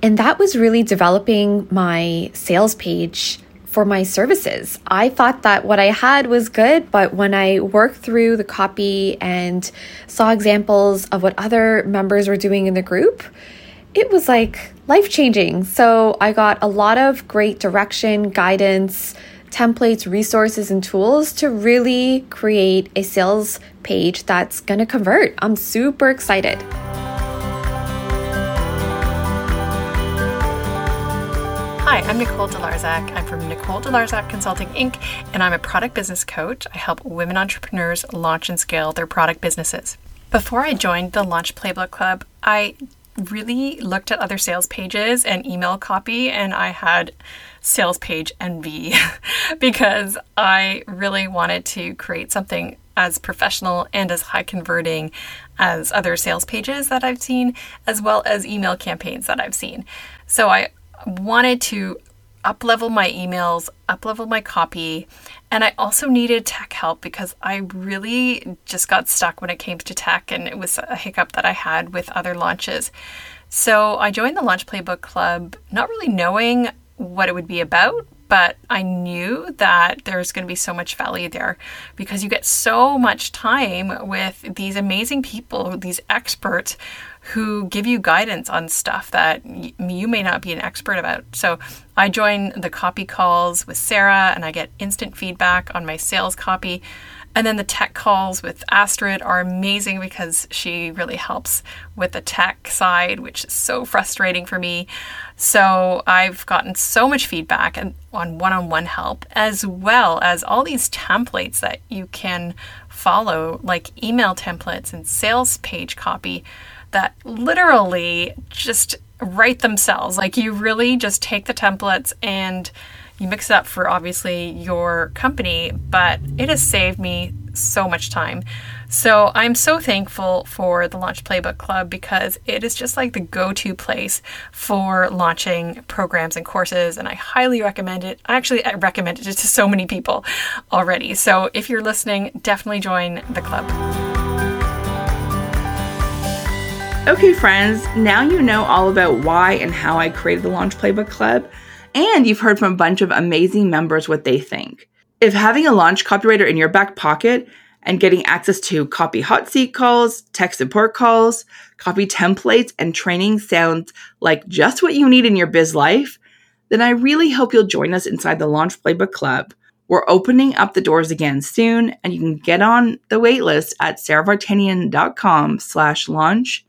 And 0.02 0.18
that 0.18 0.38
was 0.38 0.56
really 0.56 0.82
developing 0.82 1.68
my 1.70 2.30
sales 2.32 2.74
page 2.74 3.40
for 3.70 3.84
my 3.84 4.02
services. 4.02 4.80
I 4.88 5.08
thought 5.08 5.42
that 5.42 5.64
what 5.64 5.78
I 5.78 5.86
had 5.86 6.26
was 6.26 6.48
good, 6.48 6.90
but 6.90 7.14
when 7.14 7.34
I 7.34 7.60
worked 7.60 7.98
through 7.98 8.36
the 8.36 8.44
copy 8.44 9.16
and 9.20 9.70
saw 10.08 10.32
examples 10.32 11.06
of 11.06 11.22
what 11.22 11.34
other 11.38 11.84
members 11.84 12.26
were 12.26 12.36
doing 12.36 12.66
in 12.66 12.74
the 12.74 12.82
group, 12.82 13.22
it 13.94 14.10
was 14.10 14.28
like 14.28 14.72
life 14.88 15.08
changing. 15.08 15.62
So 15.62 16.16
I 16.20 16.32
got 16.32 16.58
a 16.60 16.66
lot 16.66 16.98
of 16.98 17.28
great 17.28 17.60
direction, 17.60 18.30
guidance, 18.30 19.14
templates, 19.50 20.10
resources, 20.10 20.72
and 20.72 20.82
tools 20.82 21.32
to 21.34 21.48
really 21.48 22.26
create 22.28 22.90
a 22.96 23.02
sales 23.02 23.60
page 23.84 24.24
that's 24.24 24.60
to 24.60 24.86
convert. 24.86 25.34
I'm 25.38 25.54
super 25.54 26.10
excited. 26.10 26.58
Hi, 31.90 32.02
I'm 32.02 32.18
Nicole 32.18 32.46
Delarzak. 32.46 33.16
I'm 33.16 33.26
from 33.26 33.48
Nicole 33.48 33.80
Delarzak 33.80 34.30
Consulting 34.30 34.68
Inc., 34.68 35.02
and 35.34 35.42
I'm 35.42 35.52
a 35.52 35.58
product 35.58 35.92
business 35.92 36.22
coach. 36.22 36.64
I 36.72 36.78
help 36.78 37.04
women 37.04 37.36
entrepreneurs 37.36 38.04
launch 38.12 38.48
and 38.48 38.60
scale 38.60 38.92
their 38.92 39.08
product 39.08 39.40
businesses. 39.40 39.98
Before 40.30 40.60
I 40.60 40.74
joined 40.74 41.14
the 41.14 41.24
Launch 41.24 41.56
Playbook 41.56 41.90
Club, 41.90 42.24
I 42.44 42.76
really 43.16 43.80
looked 43.80 44.12
at 44.12 44.20
other 44.20 44.38
sales 44.38 44.68
pages 44.68 45.24
and 45.24 45.44
email 45.44 45.78
copy, 45.78 46.30
and 46.30 46.54
I 46.54 46.68
had 46.68 47.10
sales 47.60 47.98
page 47.98 48.30
envy 48.40 48.94
because 49.58 50.16
I 50.36 50.84
really 50.86 51.26
wanted 51.26 51.64
to 51.64 51.96
create 51.96 52.30
something 52.30 52.76
as 52.96 53.18
professional 53.18 53.88
and 53.92 54.12
as 54.12 54.22
high 54.22 54.44
converting 54.44 55.10
as 55.58 55.90
other 55.90 56.16
sales 56.16 56.44
pages 56.44 56.88
that 56.88 57.02
I've 57.02 57.20
seen, 57.20 57.52
as 57.84 58.00
well 58.00 58.22
as 58.26 58.46
email 58.46 58.76
campaigns 58.76 59.26
that 59.26 59.40
I've 59.40 59.56
seen. 59.56 59.84
So 60.28 60.48
I 60.48 60.68
wanted 61.06 61.60
to 61.62 61.98
up 62.44 62.64
level 62.64 62.88
my 62.88 63.10
emails, 63.10 63.68
up 63.88 64.04
level 64.04 64.26
my 64.26 64.40
copy, 64.40 65.06
and 65.50 65.62
I 65.62 65.74
also 65.76 66.08
needed 66.08 66.46
tech 66.46 66.72
help 66.72 67.00
because 67.00 67.34
I 67.42 67.56
really 67.74 68.56
just 68.64 68.88
got 68.88 69.08
stuck 69.08 69.40
when 69.40 69.50
it 69.50 69.58
came 69.58 69.78
to 69.78 69.94
tech 69.94 70.32
and 70.32 70.48
it 70.48 70.58
was 70.58 70.78
a 70.78 70.96
hiccup 70.96 71.32
that 71.32 71.44
I 71.44 71.52
had 71.52 71.92
with 71.92 72.08
other 72.10 72.34
launches. 72.34 72.90
So 73.48 73.98
I 73.98 74.10
joined 74.10 74.36
the 74.36 74.42
Launch 74.42 74.64
Playbook 74.66 75.00
Club 75.00 75.56
not 75.70 75.88
really 75.88 76.08
knowing 76.08 76.68
what 76.96 77.28
it 77.28 77.34
would 77.34 77.48
be 77.48 77.60
about, 77.60 78.06
but 78.28 78.56
I 78.70 78.82
knew 78.82 79.52
that 79.58 80.04
there's 80.04 80.30
going 80.30 80.44
to 80.44 80.48
be 80.48 80.54
so 80.54 80.72
much 80.72 80.94
value 80.94 81.28
there 81.28 81.58
because 81.96 82.22
you 82.22 82.30
get 82.30 82.44
so 82.44 82.96
much 82.96 83.32
time 83.32 84.06
with 84.06 84.54
these 84.54 84.76
amazing 84.76 85.22
people, 85.22 85.76
these 85.76 86.00
experts 86.08 86.76
who 87.20 87.68
give 87.68 87.86
you 87.86 87.98
guidance 87.98 88.48
on 88.48 88.68
stuff 88.68 89.10
that 89.10 89.44
y- 89.44 89.72
you 89.78 90.08
may 90.08 90.22
not 90.22 90.42
be 90.42 90.52
an 90.52 90.60
expert 90.60 90.98
about. 90.98 91.24
So 91.32 91.58
I 91.96 92.08
join 92.08 92.58
the 92.58 92.70
copy 92.70 93.04
calls 93.04 93.66
with 93.66 93.76
Sara 93.76 94.32
and 94.34 94.44
I 94.44 94.52
get 94.52 94.70
instant 94.78 95.16
feedback 95.16 95.70
on 95.74 95.86
my 95.86 95.96
sales 95.96 96.34
copy. 96.34 96.82
And 97.32 97.46
then 97.46 97.56
the 97.56 97.64
tech 97.64 97.94
calls 97.94 98.42
with 98.42 98.64
Astrid 98.72 99.22
are 99.22 99.38
amazing 99.38 100.00
because 100.00 100.48
she 100.50 100.90
really 100.90 101.14
helps 101.14 101.62
with 101.94 102.10
the 102.10 102.20
tech 102.20 102.66
side, 102.66 103.20
which 103.20 103.44
is 103.44 103.52
so 103.52 103.84
frustrating 103.84 104.44
for 104.44 104.58
me. 104.58 104.88
So 105.36 106.02
I've 106.08 106.44
gotten 106.46 106.74
so 106.74 107.08
much 107.08 107.28
feedback 107.28 107.76
and 107.76 107.94
on 108.12 108.38
one-on-one 108.38 108.86
help, 108.86 109.24
as 109.30 109.64
well 109.64 110.18
as 110.22 110.42
all 110.42 110.64
these 110.64 110.90
templates 110.90 111.60
that 111.60 111.78
you 111.88 112.06
can 112.08 112.54
follow, 112.88 113.60
like 113.62 114.02
email 114.02 114.34
templates 114.34 114.92
and 114.92 115.06
sales 115.06 115.58
page 115.58 115.94
copy 115.94 116.42
that 116.90 117.14
literally 117.24 118.34
just 118.48 118.96
write 119.20 119.60
themselves. 119.60 120.16
Like 120.16 120.36
you 120.36 120.52
really 120.52 120.96
just 120.96 121.22
take 121.22 121.46
the 121.46 121.54
templates 121.54 122.12
and 122.22 122.70
you 123.18 123.28
mix 123.28 123.50
it 123.50 123.54
up 123.54 123.66
for 123.66 123.88
obviously 123.88 124.50
your 124.50 125.12
company, 125.14 125.72
but 125.72 126.20
it 126.38 126.48
has 126.48 126.62
saved 126.62 126.98
me 126.98 127.34
so 127.52 127.86
much 127.86 128.08
time. 128.08 128.42
So 128.88 129.30
I'm 129.34 129.54
so 129.54 129.78
thankful 129.78 130.44
for 130.44 130.88
the 130.88 130.96
Launch 130.96 131.22
Playbook 131.22 131.58
Club 131.58 131.90
because 131.90 132.40
it 132.46 132.64
is 132.64 132.74
just 132.74 132.96
like 132.96 133.12
the 133.12 133.20
go 133.20 133.52
to 133.52 133.74
place 133.74 134.22
for 134.52 135.10
launching 135.10 135.82
programs 135.86 136.36
and 136.36 136.46
courses, 136.46 136.96
and 136.96 137.06
I 137.06 137.14
highly 137.14 137.60
recommend 137.60 138.04
it. 138.04 138.20
I 138.26 138.36
actually, 138.36 138.64
I 138.64 138.72
recommend 138.74 139.20
it 139.20 139.24
to 139.24 139.34
so 139.34 139.68
many 139.68 139.86
people 139.86 140.24
already. 140.72 141.14
So 141.14 141.50
if 141.52 141.68
you're 141.68 141.82
listening, 141.82 142.40
definitely 142.42 142.80
join 142.80 143.22
the 143.30 143.42
club. 143.42 144.09
Okay, 147.08 147.32
friends, 147.32 147.82
now 147.96 148.20
you 148.20 148.42
know 148.42 148.62
all 148.64 148.90
about 148.90 149.24
why 149.24 149.54
and 149.54 149.72
how 149.72 149.98
I 149.98 150.10
created 150.10 150.44
the 150.44 150.50
Launch 150.50 150.76
Playbook 150.76 151.08
Club, 151.08 151.50
and 151.94 152.26
you've 152.26 152.40
heard 152.40 152.58
from 152.58 152.74
a 152.74 152.76
bunch 152.76 153.00
of 153.00 153.10
amazing 153.10 153.70
members 153.70 154.06
what 154.06 154.24
they 154.24 154.38
think. 154.38 154.86
If 155.18 155.32
having 155.32 155.66
a 155.66 155.72
launch 155.72 156.04
copywriter 156.04 156.48
in 156.48 156.58
your 156.58 156.68
back 156.68 156.96
pocket 156.96 157.48
and 157.84 158.00
getting 158.00 158.24
access 158.26 158.60
to 158.60 158.86
copy 158.86 159.22
hot 159.22 159.48
seat 159.48 159.72
calls, 159.72 160.20
tech 160.34 160.52
support 160.52 160.92
calls, 160.92 161.46
copy 161.78 162.06
templates, 162.06 162.74
and 162.78 162.94
training 162.94 163.38
sounds 163.38 163.94
like 164.20 164.46
just 164.46 164.82
what 164.82 164.94
you 164.94 165.08
need 165.08 165.24
in 165.24 165.36
your 165.36 165.46
biz 165.46 165.74
life, 165.74 166.18
then 166.68 166.82
I 166.82 166.90
really 166.90 167.30
hope 167.30 167.54
you'll 167.54 167.66
join 167.66 167.94
us 167.94 168.06
inside 168.06 168.38
the 168.38 168.46
Launch 168.46 168.80
Playbook 168.82 169.12
Club. 169.12 169.54
We're 169.88 170.04
opening 170.06 170.54
up 170.54 170.74
the 170.74 170.82
doors 170.82 171.10
again 171.10 171.40
soon, 171.40 171.96
and 172.04 172.12
you 172.12 172.20
can 172.20 172.36
get 172.36 172.60
on 172.60 173.00
the 173.08 173.18
waitlist 173.18 173.72
at 173.80 173.96
saravartanian.com 173.96 175.60
slash 175.60 176.08
launch 176.08 176.66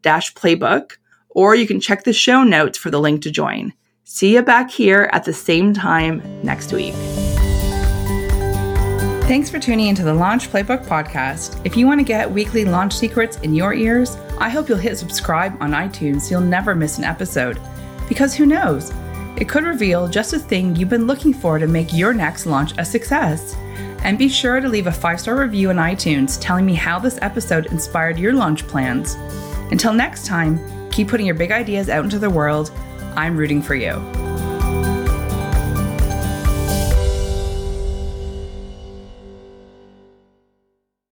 playbook, 0.00 0.92
or 1.30 1.54
you 1.54 1.66
can 1.66 1.80
check 1.80 2.04
the 2.04 2.12
show 2.12 2.42
notes 2.42 2.78
for 2.78 2.90
the 2.90 3.00
link 3.00 3.22
to 3.22 3.30
join. 3.30 3.72
See 4.04 4.34
you 4.34 4.42
back 4.42 4.70
here 4.70 5.08
at 5.12 5.24
the 5.24 5.32
same 5.32 5.72
time 5.72 6.22
next 6.42 6.72
week. 6.72 6.94
Thanks 9.32 9.48
for 9.48 9.58
tuning 9.58 9.86
into 9.86 10.02
the 10.02 10.12
Launch 10.12 10.50
Playbook 10.50 10.84
podcast. 10.84 11.64
If 11.64 11.76
you 11.76 11.86
want 11.86 12.00
to 12.00 12.04
get 12.04 12.30
weekly 12.30 12.64
launch 12.64 12.92
secrets 12.92 13.38
in 13.38 13.54
your 13.54 13.72
ears, 13.72 14.16
I 14.38 14.50
hope 14.50 14.68
you'll 14.68 14.76
hit 14.76 14.98
subscribe 14.98 15.56
on 15.62 15.70
iTunes 15.70 16.22
so 16.22 16.32
you'll 16.32 16.40
never 16.48 16.74
miss 16.74 16.98
an 16.98 17.04
episode. 17.04 17.58
Because 18.08 18.34
who 18.34 18.44
knows? 18.44 18.92
It 19.36 19.48
could 19.48 19.64
reveal 19.64 20.08
just 20.08 20.34
a 20.34 20.38
thing 20.38 20.76
you've 20.76 20.90
been 20.90 21.06
looking 21.06 21.32
for 21.32 21.58
to 21.58 21.66
make 21.66 21.94
your 21.94 22.12
next 22.12 22.44
launch 22.44 22.72
a 22.76 22.84
success. 22.84 23.56
And 24.04 24.18
be 24.18 24.28
sure 24.28 24.60
to 24.60 24.68
leave 24.68 24.88
a 24.88 24.92
five 24.92 25.20
star 25.20 25.38
review 25.38 25.70
on 25.70 25.76
iTunes 25.76 26.36
telling 26.40 26.66
me 26.66 26.74
how 26.74 26.98
this 26.98 27.18
episode 27.22 27.66
inspired 27.66 28.18
your 28.18 28.34
launch 28.34 28.66
plans. 28.66 29.16
Until 29.72 29.94
next 29.94 30.26
time, 30.26 30.60
keep 30.90 31.08
putting 31.08 31.24
your 31.24 31.34
big 31.34 31.50
ideas 31.50 31.88
out 31.88 32.04
into 32.04 32.18
the 32.18 32.28
world. 32.28 32.70
I'm 33.16 33.38
rooting 33.38 33.62
for 33.62 33.74
you. 33.74 34.21